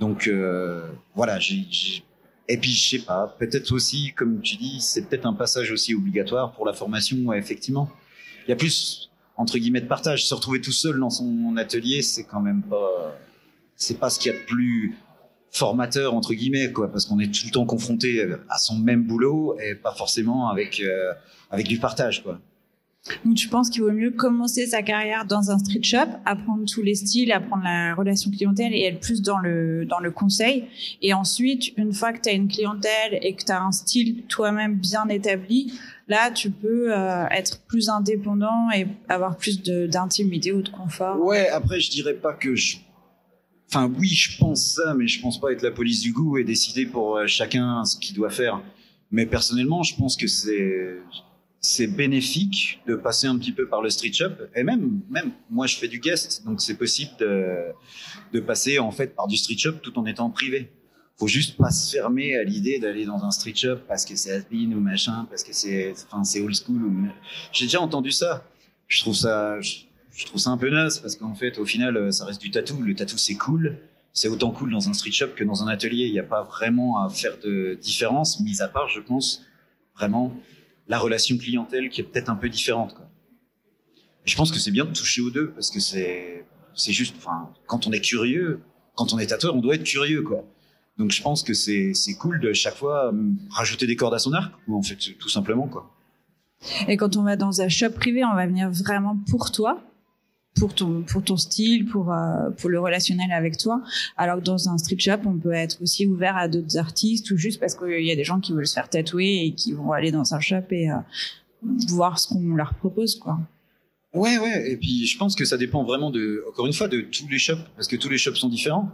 Donc 0.00 0.26
euh, 0.26 0.88
voilà, 1.14 1.38
j'ai, 1.38 1.66
j'ai- 1.70 2.02
et 2.48 2.56
puis 2.56 2.70
je 2.70 2.96
sais 2.96 3.04
pas, 3.04 3.34
peut-être 3.38 3.72
aussi, 3.72 4.12
comme 4.14 4.40
tu 4.40 4.56
dis, 4.56 4.80
c'est 4.80 5.08
peut-être 5.08 5.26
un 5.26 5.32
passage 5.32 5.70
aussi 5.70 5.94
obligatoire 5.94 6.52
pour 6.52 6.66
la 6.66 6.72
formation. 6.72 7.32
effectivement, 7.32 7.88
il 8.46 8.50
y 8.50 8.52
a 8.52 8.56
plus 8.56 9.10
entre 9.36 9.58
guillemets 9.58 9.80
de 9.80 9.86
partage. 9.86 10.26
Se 10.26 10.34
retrouver 10.34 10.60
tout 10.60 10.72
seul 10.72 10.98
dans 10.98 11.10
son 11.10 11.56
atelier, 11.56 12.02
c'est 12.02 12.24
quand 12.24 12.40
même 12.40 12.62
pas, 12.62 13.16
c'est 13.76 13.98
pas 13.98 14.10
ce 14.10 14.18
qu'il 14.18 14.32
y 14.32 14.34
a 14.34 14.38
de 14.38 14.44
plus 14.44 14.96
formateur 15.50 16.14
entre 16.14 16.32
guillemets 16.32 16.72
quoi, 16.72 16.90
parce 16.90 17.04
qu'on 17.04 17.18
est 17.20 17.32
tout 17.32 17.46
le 17.46 17.50
temps 17.50 17.66
confronté 17.66 18.26
à 18.48 18.58
son 18.58 18.78
même 18.78 19.04
boulot 19.04 19.58
et 19.60 19.74
pas 19.74 19.92
forcément 19.92 20.48
avec 20.48 20.80
euh, 20.80 21.12
avec 21.50 21.68
du 21.68 21.78
partage 21.78 22.22
quoi. 22.22 22.40
Donc 23.24 23.34
tu 23.34 23.48
penses 23.48 23.68
qu'il 23.68 23.82
vaut 23.82 23.90
mieux 23.90 24.12
commencer 24.12 24.66
sa 24.66 24.82
carrière 24.82 25.24
dans 25.24 25.50
un 25.50 25.58
street 25.58 25.82
shop, 25.82 26.06
apprendre 26.24 26.64
tous 26.72 26.82
les 26.82 26.94
styles, 26.94 27.32
apprendre 27.32 27.64
la 27.64 27.94
relation 27.94 28.30
clientèle 28.30 28.72
et 28.74 28.82
être 28.82 29.00
plus 29.00 29.22
dans 29.22 29.38
le 29.38 29.84
dans 29.84 29.98
le 29.98 30.12
conseil. 30.12 30.66
Et 31.00 31.12
ensuite, 31.12 31.76
une 31.76 31.92
fois 31.92 32.12
que 32.12 32.20
tu 32.20 32.28
as 32.28 32.32
une 32.32 32.46
clientèle 32.46 33.18
et 33.20 33.34
que 33.34 33.44
tu 33.44 33.50
as 33.50 33.60
un 33.60 33.72
style 33.72 34.22
toi-même 34.28 34.76
bien 34.76 35.08
établi, 35.08 35.72
là 36.06 36.30
tu 36.30 36.50
peux 36.50 36.96
euh, 36.96 37.26
être 37.30 37.60
plus 37.62 37.88
indépendant 37.88 38.70
et 38.70 38.86
avoir 39.08 39.36
plus 39.36 39.60
d'intimité 39.62 40.52
ou 40.52 40.62
de 40.62 40.68
confort. 40.68 41.20
Ouais, 41.20 41.48
après 41.48 41.80
je 41.80 41.90
dirais 41.90 42.14
pas 42.14 42.34
que 42.34 42.54
je 42.54 42.76
Enfin 43.68 43.90
oui, 43.98 44.08
je 44.08 44.36
pense 44.38 44.74
ça, 44.74 44.94
mais 44.94 45.08
je 45.08 45.20
pense 45.22 45.40
pas 45.40 45.50
être 45.50 45.62
la 45.62 45.70
police 45.70 46.02
du 46.02 46.12
goût 46.12 46.36
et 46.36 46.44
décider 46.44 46.84
pour 46.84 47.16
euh, 47.16 47.26
chacun 47.26 47.86
ce 47.86 47.96
qu'il 47.96 48.14
doit 48.14 48.28
faire. 48.28 48.60
Mais 49.10 49.24
personnellement, 49.24 49.82
je 49.82 49.96
pense 49.96 50.14
que 50.14 50.26
c'est 50.26 50.98
c'est 51.62 51.86
bénéfique 51.86 52.80
de 52.88 52.96
passer 52.96 53.28
un 53.28 53.38
petit 53.38 53.52
peu 53.52 53.68
par 53.68 53.82
le 53.82 53.88
street 53.88 54.12
shop. 54.12 54.32
Et 54.56 54.64
même 54.64 55.00
même 55.08 55.30
moi 55.48 55.66
je 55.68 55.76
fais 55.76 55.88
du 55.88 56.00
guest 56.00 56.44
donc 56.44 56.60
c'est 56.60 56.76
possible 56.76 57.12
de 57.20 57.68
de 58.32 58.40
passer 58.40 58.80
en 58.80 58.90
fait 58.90 59.14
par 59.14 59.28
du 59.28 59.36
street 59.36 59.58
shop 59.58 59.74
tout 59.82 59.96
en 59.98 60.04
étant 60.04 60.28
privé. 60.28 60.70
Faut 61.18 61.28
juste 61.28 61.56
pas 61.56 61.70
se 61.70 61.96
fermer 61.96 62.36
à 62.36 62.42
l'idée 62.42 62.80
d'aller 62.80 63.04
dans 63.04 63.22
un 63.22 63.30
street 63.30 63.54
shop 63.54 63.76
parce 63.86 64.04
que 64.04 64.16
c'est 64.16 64.32
has-been 64.32 64.74
ou 64.74 64.80
machin 64.80 65.26
parce 65.30 65.44
que 65.44 65.52
c'est 65.52 65.94
enfin 66.10 66.24
c'est 66.24 66.40
old 66.40 66.54
school 66.54 66.82
j'ai 67.52 67.66
déjà 67.66 67.80
entendu 67.80 68.10
ça. 68.10 68.44
Je 68.88 69.00
trouve 69.00 69.14
ça 69.14 69.60
je, 69.60 69.84
je 70.10 70.26
trouve 70.26 70.40
ça 70.40 70.50
un 70.50 70.58
peu 70.58 70.68
naze 70.68 70.98
parce 70.98 71.14
qu'en 71.14 71.34
fait 71.34 71.58
au 71.58 71.64
final 71.64 71.96
euh, 71.96 72.10
ça 72.10 72.24
reste 72.24 72.42
du 72.42 72.50
tatou. 72.50 72.82
Le 72.82 72.94
tatou 72.96 73.18
c'est 73.18 73.36
cool. 73.36 73.78
C'est 74.14 74.28
autant 74.28 74.50
cool 74.50 74.72
dans 74.72 74.88
un 74.88 74.94
street 74.94 75.12
shop 75.12 75.28
que 75.36 75.44
dans 75.44 75.62
un 75.62 75.68
atelier. 75.68 76.06
Il 76.06 76.12
n'y 76.12 76.18
a 76.18 76.24
pas 76.24 76.42
vraiment 76.42 76.98
à 77.04 77.08
faire 77.08 77.38
de 77.38 77.78
différence 77.80 78.40
mis 78.40 78.60
à 78.62 78.66
part 78.66 78.88
je 78.88 79.00
pense 79.00 79.44
vraiment 79.94 80.34
la 80.88 80.98
relation 80.98 81.36
clientèle 81.38 81.88
qui 81.88 82.00
est 82.00 82.04
peut-être 82.04 82.28
un 82.28 82.36
peu 82.36 82.48
différente. 82.48 82.94
Je 84.24 84.36
pense 84.36 84.52
que 84.52 84.58
c'est 84.58 84.70
bien 84.70 84.84
de 84.84 84.92
toucher 84.92 85.20
aux 85.20 85.30
deux 85.30 85.50
parce 85.50 85.70
que 85.70 85.80
c'est 85.80 86.44
c'est 86.74 86.92
juste, 86.92 87.16
enfin, 87.18 87.50
quand 87.66 87.86
on 87.86 87.92
est 87.92 88.00
curieux, 88.00 88.60
quand 88.94 89.12
on 89.12 89.18
est 89.18 89.26
tatoueur, 89.26 89.54
on 89.54 89.60
doit 89.60 89.74
être 89.74 89.84
curieux, 89.84 90.22
quoi. 90.22 90.44
Donc 90.98 91.10
je 91.10 91.22
pense 91.22 91.42
que 91.42 91.54
c'est 91.54 91.92
cool 92.18 92.40
de 92.40 92.52
chaque 92.52 92.76
fois 92.76 93.08
hum, 93.08 93.36
rajouter 93.50 93.86
des 93.86 93.96
cordes 93.96 94.14
à 94.14 94.18
son 94.18 94.32
arc, 94.32 94.54
ou 94.68 94.76
en 94.76 94.82
fait 94.82 94.96
tout 95.18 95.28
simplement, 95.28 95.68
quoi. 95.68 95.90
Et 96.86 96.96
quand 96.96 97.16
on 97.16 97.22
va 97.22 97.36
dans 97.36 97.60
un 97.60 97.68
shop 97.68 97.90
privé, 97.90 98.24
on 98.24 98.34
va 98.34 98.46
venir 98.46 98.70
vraiment 98.70 99.18
pour 99.30 99.50
toi, 99.50 99.82
pour 100.54 100.74
ton, 100.74 101.36
style, 101.36 101.86
pour, 101.86 102.12
euh, 102.12 102.50
pour 102.58 102.70
le 102.70 102.78
relationnel 102.78 103.32
avec 103.32 103.56
toi. 103.56 103.82
Alors 104.16 104.36
que 104.36 104.44
dans 104.44 104.68
un 104.68 104.78
street 104.78 104.98
shop, 104.98 105.20
on 105.26 105.36
peut 105.36 105.52
être 105.52 105.82
aussi 105.82 106.06
ouvert 106.06 106.36
à 106.36 106.48
d'autres 106.48 106.76
artistes 106.76 107.30
ou 107.30 107.36
juste 107.36 107.58
parce 107.58 107.74
qu'il 107.74 108.04
y 108.04 108.10
a 108.10 108.16
des 108.16 108.24
gens 108.24 108.38
qui 108.38 108.52
veulent 108.52 108.66
se 108.66 108.74
faire 108.74 108.88
tatouer 108.88 109.46
et 109.46 109.52
qui 109.54 109.72
vont 109.72 109.92
aller 109.92 110.10
dans 110.10 110.34
un 110.34 110.40
shop 110.40 110.70
et 110.70 110.90
euh, 110.90 110.96
voir 111.88 112.18
ce 112.18 112.28
qu'on 112.28 112.54
leur 112.54 112.74
propose, 112.74 113.18
quoi. 113.18 113.38
Ouais, 114.14 114.38
ouais. 114.38 114.70
Et 114.70 114.76
puis 114.76 115.06
je 115.06 115.16
pense 115.16 115.34
que 115.34 115.46
ça 115.46 115.56
dépend 115.56 115.84
vraiment 115.84 116.10
de, 116.10 116.44
encore 116.48 116.66
une 116.66 116.74
fois, 116.74 116.88
de 116.88 117.00
tous 117.00 117.28
les 117.28 117.38
shops, 117.38 117.64
parce 117.76 117.88
que 117.88 117.96
tous 117.96 118.10
les 118.10 118.18
shops 118.18 118.36
sont 118.36 118.50
différents. 118.50 118.90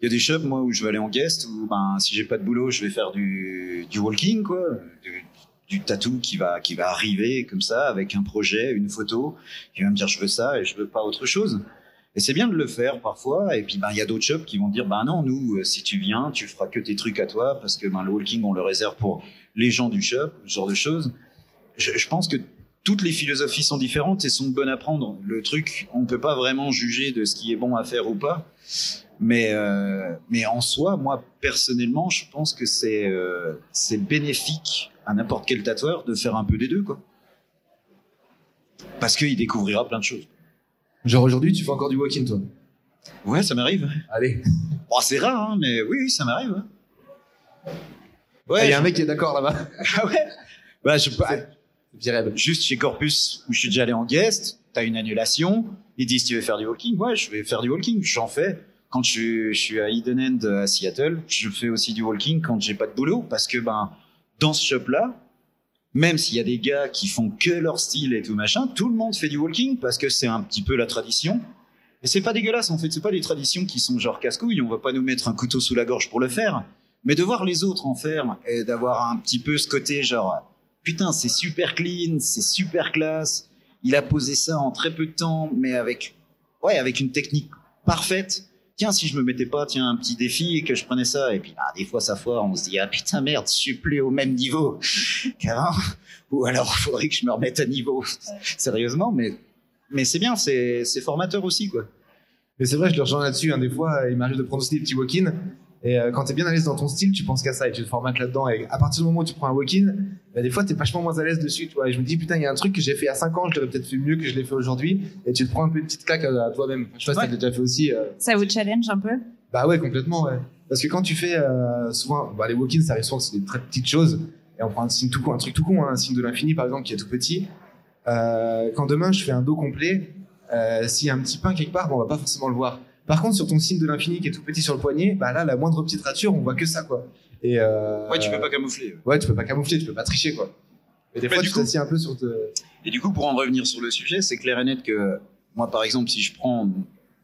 Il 0.00 0.04
y 0.04 0.06
a 0.08 0.10
des 0.10 0.18
shops, 0.18 0.42
moi, 0.42 0.60
où 0.60 0.72
je 0.72 0.82
vais 0.82 0.90
aller 0.90 0.98
en 0.98 1.08
guest, 1.08 1.46
où 1.46 1.66
ben 1.66 1.96
si 2.00 2.14
j'ai 2.14 2.24
pas 2.24 2.36
de 2.36 2.42
boulot, 2.42 2.70
je 2.70 2.84
vais 2.84 2.90
faire 2.90 3.12
du 3.12 3.86
du 3.88 3.98
walking, 4.00 4.42
quoi, 4.42 4.60
du 5.68 5.80
tatou 5.80 6.18
qui 6.20 6.36
va 6.36 6.60
qui 6.60 6.74
va 6.74 6.90
arriver 6.90 7.44
comme 7.46 7.60
ça 7.60 7.88
avec 7.88 8.14
un 8.14 8.22
projet, 8.22 8.72
une 8.72 8.88
photo, 8.88 9.36
qui 9.74 9.82
va 9.82 9.90
me 9.90 9.96
dire 9.96 10.08
je 10.08 10.20
veux 10.20 10.28
ça 10.28 10.60
et 10.60 10.64
je 10.64 10.76
veux 10.76 10.86
pas 10.86 11.02
autre 11.02 11.26
chose. 11.26 11.60
Et 12.14 12.20
c'est 12.20 12.32
bien 12.32 12.48
de 12.48 12.54
le 12.54 12.66
faire 12.66 13.00
parfois. 13.00 13.56
Et 13.56 13.62
puis 13.62 13.78
ben 13.78 13.88
il 13.90 13.96
y 13.96 14.00
a 14.00 14.06
d'autres 14.06 14.24
shops 14.24 14.44
qui 14.46 14.58
vont 14.58 14.68
dire 14.68 14.86
ben 14.86 15.04
non 15.04 15.22
nous 15.22 15.56
euh, 15.56 15.64
si 15.64 15.82
tu 15.82 15.98
viens 15.98 16.30
tu 16.32 16.46
feras 16.46 16.66
que 16.66 16.80
tes 16.80 16.96
trucs 16.96 17.20
à 17.20 17.26
toi 17.26 17.60
parce 17.60 17.76
que 17.76 17.88
ben 17.88 18.02
le 18.02 18.10
walking 18.10 18.42
on 18.44 18.52
le 18.52 18.62
réserve 18.62 18.96
pour 18.96 19.22
les 19.54 19.70
gens 19.70 19.88
du 19.88 20.02
shop, 20.02 20.30
ce 20.46 20.52
genre 20.52 20.68
de 20.68 20.74
choses. 20.74 21.12
Je, 21.76 21.92
je 21.96 22.08
pense 22.08 22.28
que 22.28 22.36
toutes 22.86 23.02
les 23.02 23.10
philosophies 23.10 23.64
sont 23.64 23.78
différentes 23.78 24.24
et 24.24 24.28
sont 24.28 24.48
bonnes 24.50 24.68
à 24.68 24.76
prendre. 24.76 25.18
Le 25.24 25.42
truc, 25.42 25.88
on 25.92 26.02
ne 26.02 26.06
peut 26.06 26.20
pas 26.20 26.36
vraiment 26.36 26.70
juger 26.70 27.10
de 27.10 27.24
ce 27.24 27.34
qui 27.34 27.52
est 27.52 27.56
bon 27.56 27.74
à 27.74 27.82
faire 27.82 28.08
ou 28.08 28.14
pas. 28.14 28.46
Mais, 29.18 29.52
euh, 29.52 30.14
mais 30.30 30.46
en 30.46 30.60
soi, 30.60 30.96
moi, 30.96 31.24
personnellement, 31.40 32.10
je 32.10 32.30
pense 32.30 32.54
que 32.54 32.64
c'est 32.64 33.08
euh, 33.08 33.54
c'est 33.72 33.96
bénéfique 33.96 34.92
à 35.06 35.14
n'importe 35.14 35.46
quel 35.46 35.62
tatoueur 35.62 36.04
de 36.04 36.14
faire 36.14 36.36
un 36.36 36.44
peu 36.44 36.58
des 36.58 36.68
deux, 36.68 36.82
quoi. 36.82 37.00
Parce 39.00 39.16
qu'il 39.16 39.36
découvrira 39.36 39.86
plein 39.88 39.98
de 39.98 40.04
choses. 40.04 40.26
Genre 41.04 41.22
aujourd'hui, 41.22 41.52
tu 41.52 41.64
fais 41.64 41.70
encore 41.70 41.88
du 41.88 41.96
walking, 41.96 42.26
toi? 42.26 42.40
Ouais, 43.24 43.42
ça 43.42 43.54
m'arrive. 43.54 43.88
Allez. 44.10 44.42
Bon, 44.90 44.96
c'est 45.00 45.18
rare, 45.18 45.50
hein, 45.52 45.58
mais 45.60 45.82
oui, 45.82 45.98
oui, 46.02 46.10
ça 46.10 46.24
m'arrive. 46.24 46.54
hein. 46.56 46.66
Ouais, 48.48 48.60
Ah, 48.62 48.64
Il 48.66 48.70
y 48.70 48.72
a 48.72 48.78
un 48.78 48.82
mec 48.82 48.94
qui 48.94 49.02
est 49.02 49.06
d'accord 49.06 49.34
là-bas. 49.40 49.68
Ah 49.96 50.06
ouais? 50.06 50.26
Bah, 50.84 50.96
je, 50.98 51.10
Juste 52.36 52.62
chez 52.64 52.76
Corpus, 52.76 53.44
où 53.48 53.52
je 53.52 53.58
suis 53.60 53.68
déjà 53.68 53.82
allé 53.84 53.92
en 53.92 54.04
guest, 54.04 54.60
t'as 54.72 54.84
une 54.84 54.96
annulation. 54.96 55.64
Ils 55.98 56.06
disent, 56.06 56.24
tu 56.24 56.34
veux 56.34 56.40
faire 56.42 56.58
du 56.58 56.66
walking? 56.66 56.96
Ouais, 56.98 57.16
je 57.16 57.30
vais 57.30 57.42
faire 57.44 57.62
du 57.62 57.68
walking. 57.70 58.02
J'en 58.02 58.26
fais. 58.28 58.62
Quand 58.90 59.02
je, 59.02 59.10
suis- 59.10 59.54
je 59.54 59.60
suis 59.60 59.80
à 59.80 59.88
Eden 59.88 60.20
End 60.20 60.46
à 60.48 60.66
Seattle, 60.66 61.20
je 61.26 61.48
fais 61.48 61.68
aussi 61.68 61.92
du 61.94 62.02
walking 62.02 62.40
quand 62.40 62.60
j'ai 62.60 62.74
pas 62.74 62.86
de 62.86 62.92
boulot. 62.92 63.22
Parce 63.28 63.46
que, 63.46 63.58
ben, 63.58 63.90
dans 64.40 64.52
ce 64.52 64.64
shop-là, 64.64 65.14
même 65.94 66.18
s'il 66.18 66.36
y 66.36 66.40
a 66.40 66.44
des 66.44 66.58
gars 66.58 66.88
qui 66.88 67.08
font 67.08 67.30
que 67.30 67.50
leur 67.50 67.80
style 67.80 68.12
et 68.14 68.22
tout 68.22 68.34
machin, 68.34 68.66
tout 68.68 68.88
le 68.88 68.94
monde 68.94 69.16
fait 69.16 69.28
du 69.28 69.38
walking 69.38 69.78
parce 69.78 69.96
que 69.96 70.08
c'est 70.08 70.26
un 70.26 70.42
petit 70.42 70.62
peu 70.62 70.76
la 70.76 70.86
tradition. 70.86 71.40
Et 72.02 72.06
c'est 72.06 72.20
pas 72.20 72.32
dégueulasse, 72.32 72.70
en 72.70 72.78
fait. 72.78 72.92
C'est 72.92 73.00
pas 73.00 73.10
des 73.10 73.20
traditions 73.20 73.64
qui 73.64 73.80
sont 73.80 73.98
genre 73.98 74.20
casse-couilles. 74.20 74.60
On 74.60 74.68
va 74.68 74.78
pas 74.78 74.92
nous 74.92 75.02
mettre 75.02 75.28
un 75.28 75.32
couteau 75.32 75.58
sous 75.60 75.74
la 75.74 75.84
gorge 75.84 76.10
pour 76.10 76.20
le 76.20 76.28
faire. 76.28 76.64
Mais 77.04 77.14
de 77.14 77.22
voir 77.22 77.44
les 77.44 77.64
autres 77.64 77.86
en 77.86 77.94
faire 77.94 78.36
et 78.46 78.64
d'avoir 78.64 79.10
un 79.10 79.16
petit 79.16 79.38
peu 79.38 79.56
ce 79.56 79.66
côté 79.66 80.02
genre, 80.02 80.52
putain, 80.82 81.12
c'est 81.12 81.28
super 81.28 81.74
clean, 81.74 82.18
c'est 82.20 82.42
super 82.42 82.92
classe. 82.92 83.48
Il 83.82 83.96
a 83.96 84.02
posé 84.02 84.34
ça 84.34 84.58
en 84.58 84.70
très 84.70 84.94
peu 84.94 85.06
de 85.06 85.12
temps, 85.12 85.50
mais 85.56 85.74
avec, 85.74 86.14
ouais, 86.62 86.78
avec 86.78 87.00
une 87.00 87.12
technique 87.12 87.50
parfaite. 87.86 88.48
Tiens, 88.76 88.92
si 88.92 89.08
je 89.08 89.16
me 89.16 89.22
mettais 89.22 89.46
pas, 89.46 89.64
tiens, 89.64 89.88
un 89.88 89.96
petit 89.96 90.16
défi 90.16 90.58
et 90.58 90.62
que 90.62 90.74
je 90.74 90.84
prenais 90.84 91.06
ça, 91.06 91.34
et 91.34 91.40
puis, 91.40 91.54
ah, 91.56 91.72
des 91.76 91.86
fois, 91.86 92.00
ça 92.00 92.14
foire, 92.14 92.44
on 92.44 92.54
se 92.54 92.64
dit, 92.64 92.78
ah, 92.78 92.86
putain, 92.86 93.22
merde, 93.22 93.46
je 93.48 93.52
suis 93.54 93.74
plus 93.74 94.00
au 94.00 94.10
même 94.10 94.34
niveau 94.34 94.78
qu'avant. 95.38 95.74
Ou 96.30 96.44
alors, 96.44 96.70
il 96.78 96.82
faudrait 96.82 97.08
que 97.08 97.14
je 97.14 97.24
me 97.24 97.32
remette 97.32 97.58
à 97.60 97.64
niveau. 97.64 98.04
Sérieusement, 98.58 99.12
mais, 99.12 99.38
mais 99.90 100.04
c'est 100.04 100.18
bien, 100.18 100.36
c'est, 100.36 100.84
c'est 100.84 101.00
formateur 101.00 101.42
aussi, 101.44 101.68
quoi. 101.68 101.84
Mais 102.58 102.66
c'est 102.66 102.76
vrai, 102.76 102.90
je 102.90 102.96
le 102.96 103.02
rejoins 103.02 103.22
là-dessus. 103.22 103.52
hein. 103.52 103.58
Des 103.58 103.70
fois, 103.70 104.10
il 104.10 104.16
m'arrive 104.16 104.36
de 104.36 104.42
prendre 104.42 104.62
aussi 104.62 104.74
des 104.74 104.80
petits 104.80 104.94
walk-in. 104.94 105.32
Et 105.88 106.00
euh, 106.00 106.10
quand 106.10 106.24
t'es 106.24 106.34
bien 106.34 106.46
à 106.46 106.50
l'aise 106.50 106.64
dans 106.64 106.74
ton 106.74 106.88
style, 106.88 107.12
tu 107.12 107.22
penses 107.22 107.42
qu'à 107.44 107.52
ça 107.52 107.68
et 107.68 107.70
tu 107.72 107.82
te 107.84 107.88
formates 107.88 108.18
là-dedans. 108.18 108.48
Et 108.48 108.66
à 108.70 108.78
partir 108.78 109.02
du 109.02 109.06
moment 109.06 109.20
où 109.20 109.24
tu 109.24 109.34
prends 109.34 109.46
un 109.46 109.52
walk-in, 109.52 109.94
bah, 110.34 110.42
des 110.42 110.50
fois, 110.50 110.64
t'es 110.64 110.74
vachement 110.74 111.00
moins 111.00 111.16
à 111.18 111.22
l'aise 111.24 111.38
dessus. 111.38 111.68
Tu 111.68 111.74
vois. 111.74 111.88
Et 111.88 111.92
je 111.92 112.00
me 112.00 112.04
dis, 112.04 112.16
putain, 112.16 112.34
il 112.36 112.42
y 112.42 112.46
a 112.46 112.50
un 112.50 112.54
truc 112.56 112.72
que 112.74 112.80
j'ai 112.80 112.94
fait 112.94 113.02
il 113.02 113.06
y 113.06 113.08
a 113.08 113.14
5 113.14 113.38
ans, 113.38 113.48
je 113.50 113.60
l'aurais 113.60 113.70
peut-être 113.70 113.86
fait 113.86 113.96
mieux 113.96 114.16
que 114.16 114.24
je 114.24 114.34
l'ai 114.34 114.42
fait 114.42 114.54
aujourd'hui. 114.54 115.02
Et 115.26 115.32
tu 115.32 115.46
te 115.46 115.50
prends 115.52 115.64
un 115.64 115.68
peu 115.68 115.78
une 115.78 115.84
petite 115.84 116.04
claque 116.04 116.24
à, 116.24 116.46
à 116.46 116.50
toi-même. 116.50 116.88
Je 116.98 117.04
sais 117.04 117.14
pas 117.14 117.24
si 117.24 117.30
t'as 117.30 117.36
déjà 117.36 117.52
fait 117.52 117.60
aussi. 117.60 117.92
euh, 117.92 118.04
Ça 118.18 118.34
vous 118.36 118.48
challenge 118.48 118.88
un 118.88 118.98
peu? 118.98 119.10
Bah 119.52 119.66
ouais, 119.68 119.78
complètement, 119.78 120.24
ouais. 120.24 120.38
Parce 120.68 120.82
que 120.82 120.88
quand 120.88 121.02
tu 121.02 121.14
fais 121.14 121.36
euh, 121.36 121.92
souvent, 121.92 122.32
bah, 122.36 122.48
les 122.48 122.54
walk-ins, 122.54 122.80
ça 122.82 122.94
arrive 122.94 123.04
souvent 123.04 123.18
que 123.18 123.24
c'est 123.24 123.38
des 123.38 123.44
très 123.44 123.60
petites 123.60 123.86
choses. 123.86 124.18
Et 124.58 124.62
on 124.64 124.70
prend 124.70 124.82
un 124.84 124.88
signe 124.88 125.10
tout 125.10 125.22
con, 125.22 125.34
un 125.34 125.38
truc 125.38 125.54
tout 125.54 125.64
con, 125.64 125.84
hein, 125.84 125.90
un 125.92 125.96
signe 125.96 126.16
de 126.16 126.22
l'infini 126.22 126.54
par 126.54 126.64
exemple 126.64 126.82
qui 126.84 126.94
est 126.94 126.96
tout 126.96 127.08
petit. 127.08 127.46
Euh, 128.08 128.70
quand 128.74 128.86
demain 128.86 129.12
je 129.12 129.22
fais 129.22 129.32
un 129.32 129.42
dos 129.42 129.54
complet, 129.54 130.10
euh, 130.52 130.86
s'il 130.88 131.08
y 131.08 131.10
a 131.10 131.14
un 131.14 131.18
petit 131.18 131.38
pain 131.38 131.54
quelque 131.54 131.72
part, 131.72 131.88
bon, 131.88 131.96
on 131.96 131.98
va 131.98 132.06
pas 132.06 132.16
forcément 132.18 132.48
le 132.48 132.54
voir. 132.54 132.80
Par 133.06 133.22
contre, 133.22 133.36
sur 133.36 133.46
ton 133.46 133.58
signe 133.58 133.78
de 133.78 133.86
l'infini 133.86 134.20
qui 134.20 134.28
est 134.28 134.32
tout 134.32 134.42
petit 134.42 134.62
sur 134.62 134.74
le 134.74 134.80
poignet, 134.80 135.14
bah 135.14 135.32
là, 135.32 135.44
la 135.44 135.56
moindre 135.56 135.82
petite 135.82 136.02
rature, 136.02 136.34
on 136.34 136.40
voit 136.40 136.54
que 136.54 136.66
ça, 136.66 136.82
quoi. 136.82 137.06
Et 137.42 137.58
euh, 137.60 138.08
Ouais, 138.08 138.18
tu 138.18 138.30
peux 138.30 138.40
pas 138.40 138.50
camoufler. 138.50 138.96
Ouais, 139.04 139.18
tu 139.18 139.26
peux 139.26 139.34
pas 139.34 139.44
camoufler, 139.44 139.78
tu 139.78 139.84
peux 139.86 139.94
pas 139.94 140.02
tricher, 140.04 140.34
quoi. 140.34 140.52
Et 141.14 141.20
des 141.20 141.28
Bah, 141.28 141.34
fois, 141.36 141.42
du 141.42 141.48
tu 141.48 141.54
coup- 141.54 141.60
un 141.78 141.86
peu 141.86 141.98
sur 141.98 142.16
te... 142.16 142.26
Et 142.84 142.90
du 142.90 143.00
coup, 143.00 143.12
pour 143.12 143.26
en 143.26 143.34
revenir 143.36 143.66
sur 143.66 143.80
le 143.80 143.90
sujet, 143.90 144.22
c'est 144.22 144.36
clair 144.36 144.58
et 144.58 144.64
net 144.64 144.82
que 144.82 145.18
moi, 145.54 145.70
par 145.70 145.84
exemple, 145.84 146.08
si 146.10 146.20
je 146.22 146.34
prends 146.34 146.68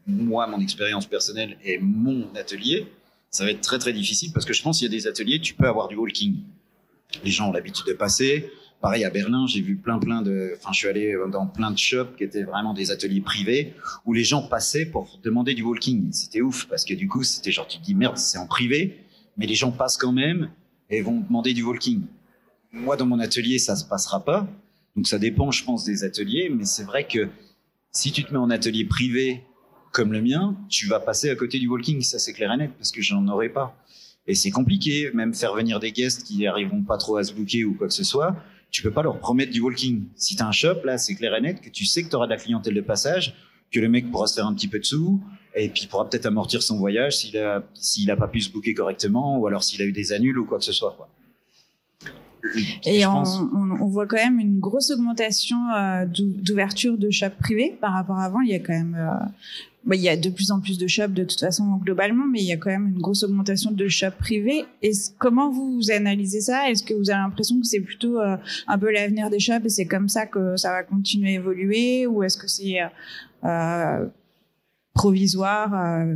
moi, 0.07 0.47
mon 0.47 0.59
expérience 0.59 1.05
personnelle 1.07 1.57
et 1.63 1.77
mon 1.79 2.27
atelier, 2.35 2.87
ça 3.29 3.45
va 3.45 3.51
être 3.51 3.61
très 3.61 3.79
très 3.79 3.93
difficile 3.93 4.31
parce 4.33 4.45
que 4.45 4.53
je 4.53 4.61
pense 4.61 4.79
qu'il 4.79 4.91
y 4.91 4.93
a 4.93 4.97
des 4.97 5.07
ateliers, 5.07 5.39
tu 5.39 5.53
peux 5.53 5.67
avoir 5.67 5.87
du 5.87 5.95
walking. 5.95 6.35
Les 7.23 7.31
gens 7.31 7.49
ont 7.49 7.53
l'habitude 7.53 7.85
de 7.87 7.93
passer. 7.93 8.49
Pareil 8.83 9.05
à 9.05 9.09
Berlin, 9.09 9.47
j'ai 9.47 9.61
vu 9.61 9.77
plein 9.77 9.97
plein 9.97 10.21
de, 10.21 10.55
enfin, 10.57 10.73
je 10.73 10.79
suis 10.79 10.87
allé 10.89 11.15
dans 11.31 11.47
plein 11.47 11.71
de 11.71 11.77
shops 11.77 12.17
qui 12.17 12.25
étaient 12.25 12.43
vraiment 12.43 12.73
des 12.73 12.91
ateliers 12.91 13.21
privés 13.21 13.75
où 14.03 14.11
les 14.11 14.25
gens 14.25 14.41
passaient 14.41 14.85
pour 14.85 15.21
demander 15.23 15.53
du 15.53 15.63
walking. 15.63 16.11
C'était 16.11 16.41
ouf 16.41 16.65
parce 16.65 16.83
que 16.83 16.93
du 16.93 17.07
coup, 17.07 17.23
c'était 17.23 17.53
genre 17.53 17.65
tu 17.65 17.77
te 17.77 17.83
dis 17.85 17.95
merde, 17.95 18.17
c'est 18.17 18.37
en 18.37 18.45
privé, 18.45 19.05
mais 19.37 19.45
les 19.45 19.55
gens 19.55 19.71
passent 19.71 19.95
quand 19.95 20.11
même 20.11 20.49
et 20.89 21.01
vont 21.01 21.21
demander 21.21 21.53
du 21.53 21.63
walking. 21.63 22.01
Moi, 22.73 22.97
dans 22.97 23.05
mon 23.05 23.19
atelier, 23.19 23.57
ça 23.57 23.77
se 23.77 23.85
passera 23.85 24.25
pas. 24.25 24.49
Donc 24.97 25.07
ça 25.07 25.17
dépend, 25.17 25.49
je 25.49 25.63
pense, 25.63 25.85
des 25.85 26.03
ateliers, 26.03 26.49
mais 26.53 26.65
c'est 26.65 26.83
vrai 26.83 27.07
que 27.07 27.29
si 27.93 28.11
tu 28.11 28.25
te 28.25 28.33
mets 28.33 28.39
en 28.39 28.49
atelier 28.49 28.83
privé 28.83 29.45
comme 29.93 30.11
le 30.11 30.21
mien, 30.21 30.57
tu 30.67 30.87
vas 30.87 30.99
passer 30.99 31.29
à 31.29 31.37
côté 31.37 31.57
du 31.57 31.69
walking, 31.69 32.01
ça 32.01 32.19
c'est 32.19 32.33
clair 32.33 32.51
et 32.51 32.57
net, 32.57 32.71
parce 32.77 32.91
que 32.91 33.01
j'en 33.01 33.25
aurai 33.29 33.47
pas. 33.47 33.77
Et 34.27 34.35
c'est 34.35 34.51
compliqué, 34.51 35.09
même 35.13 35.33
faire 35.33 35.53
venir 35.53 35.79
des 35.79 35.93
guests 35.93 36.23
qui 36.23 36.45
arriveront 36.45 36.81
pas 36.81 36.97
trop 36.97 37.15
à 37.15 37.23
se 37.23 37.33
booker 37.33 37.63
ou 37.63 37.75
quoi 37.75 37.87
que 37.87 37.93
ce 37.93 38.03
soit, 38.03 38.35
tu 38.73 38.81
peux 38.81 38.91
pas 38.91 39.03
leur 39.03 39.17
promettre 39.19 39.51
du 39.53 39.61
walking. 39.61 40.03
Si 40.15 40.35
t'as 40.35 40.47
un 40.47 40.51
shop, 40.51 40.83
là, 40.83 40.97
c'est 40.97 41.15
clair 41.15 41.33
et 41.35 41.41
net 41.41 41.61
que 41.61 41.69
tu 41.69 41.85
sais 41.85 42.03
que 42.03 42.09
tu 42.09 42.15
auras 42.17 42.25
de 42.25 42.31
la 42.31 42.37
clientèle 42.37 42.73
de 42.73 42.81
passage, 42.81 43.33
que 43.71 43.79
le 43.79 43.87
mec 43.87 44.11
pourra 44.11 44.27
se 44.27 44.33
faire 44.35 44.47
un 44.47 44.53
petit 44.53 44.67
peu 44.67 44.79
de 44.79 44.83
sous, 44.83 45.21
et 45.55 45.69
puis 45.69 45.87
pourra 45.87 46.09
peut-être 46.09 46.25
amortir 46.25 46.61
son 46.63 46.77
voyage 46.77 47.17
s'il 47.17 47.37
a, 47.37 47.63
s'il 47.75 48.09
a 48.11 48.15
pas 48.17 48.27
pu 48.27 48.41
se 48.41 48.51
booker 48.51 48.73
correctement, 48.73 49.37
ou 49.39 49.47
alors 49.47 49.63
s'il 49.63 49.81
a 49.81 49.85
eu 49.85 49.91
des 49.91 50.11
annuls 50.11 50.37
ou 50.39 50.45
quoi 50.45 50.57
que 50.57 50.65
ce 50.65 50.73
soit, 50.73 50.93
quoi. 50.97 51.07
Et 52.85 53.05
on, 53.05 53.11
pense- 53.13 53.39
on, 53.53 53.71
on 53.79 53.87
voit 53.87 54.05
quand 54.05 54.17
même 54.17 54.37
une 54.39 54.59
grosse 54.59 54.91
augmentation 54.91 55.55
euh, 55.77 56.05
d'ou- 56.05 56.33
d'ouverture 56.41 56.97
de 56.97 57.09
shops 57.09 57.37
privés 57.39 57.77
par 57.79 57.93
rapport 57.93 58.17
à 58.17 58.25
avant. 58.25 58.41
Il 58.41 58.49
y 58.49 58.53
a 58.53 58.59
quand 58.59 58.73
même, 58.73 58.95
euh, 58.99 59.25
bah, 59.85 59.95
il 59.95 60.01
y 60.01 60.09
a 60.09 60.15
de 60.15 60.29
plus 60.29 60.51
en 60.51 60.61
plus 60.61 60.77
de 60.77 60.87
shops 60.87 61.09
de 61.09 61.23
toute 61.23 61.39
façon 61.39 61.65
globalement, 61.83 62.25
mais 62.25 62.39
il 62.39 62.45
y 62.45 62.53
a 62.53 62.57
quand 62.57 62.69
même 62.69 62.87
une 62.87 62.99
grosse 62.99 63.23
augmentation 63.23 63.71
de 63.71 63.87
shops 63.87 64.17
privés. 64.17 64.65
Et 64.81 64.91
comment 65.19 65.51
vous, 65.51 65.91
analysez 65.91 66.41
ça? 66.41 66.69
Est-ce 66.69 66.83
que 66.83 66.93
vous 66.93 67.09
avez 67.09 67.19
l'impression 67.19 67.59
que 67.59 67.67
c'est 67.67 67.81
plutôt 67.81 68.19
euh, 68.19 68.37
un 68.67 68.77
peu 68.77 68.91
l'avenir 68.91 69.29
des 69.29 69.39
shops 69.39 69.65
et 69.65 69.69
c'est 69.69 69.85
comme 69.85 70.07
ça 70.07 70.25
que 70.25 70.55
ça 70.55 70.71
va 70.71 70.83
continuer 70.83 71.31
à 71.31 71.35
évoluer, 71.35 72.07
ou 72.07 72.23
est-ce 72.23 72.37
que 72.37 72.47
c'est 72.47 72.81
euh, 72.81 72.87
euh, 73.43 74.05
provisoire 74.93 75.73
euh, 75.73 76.15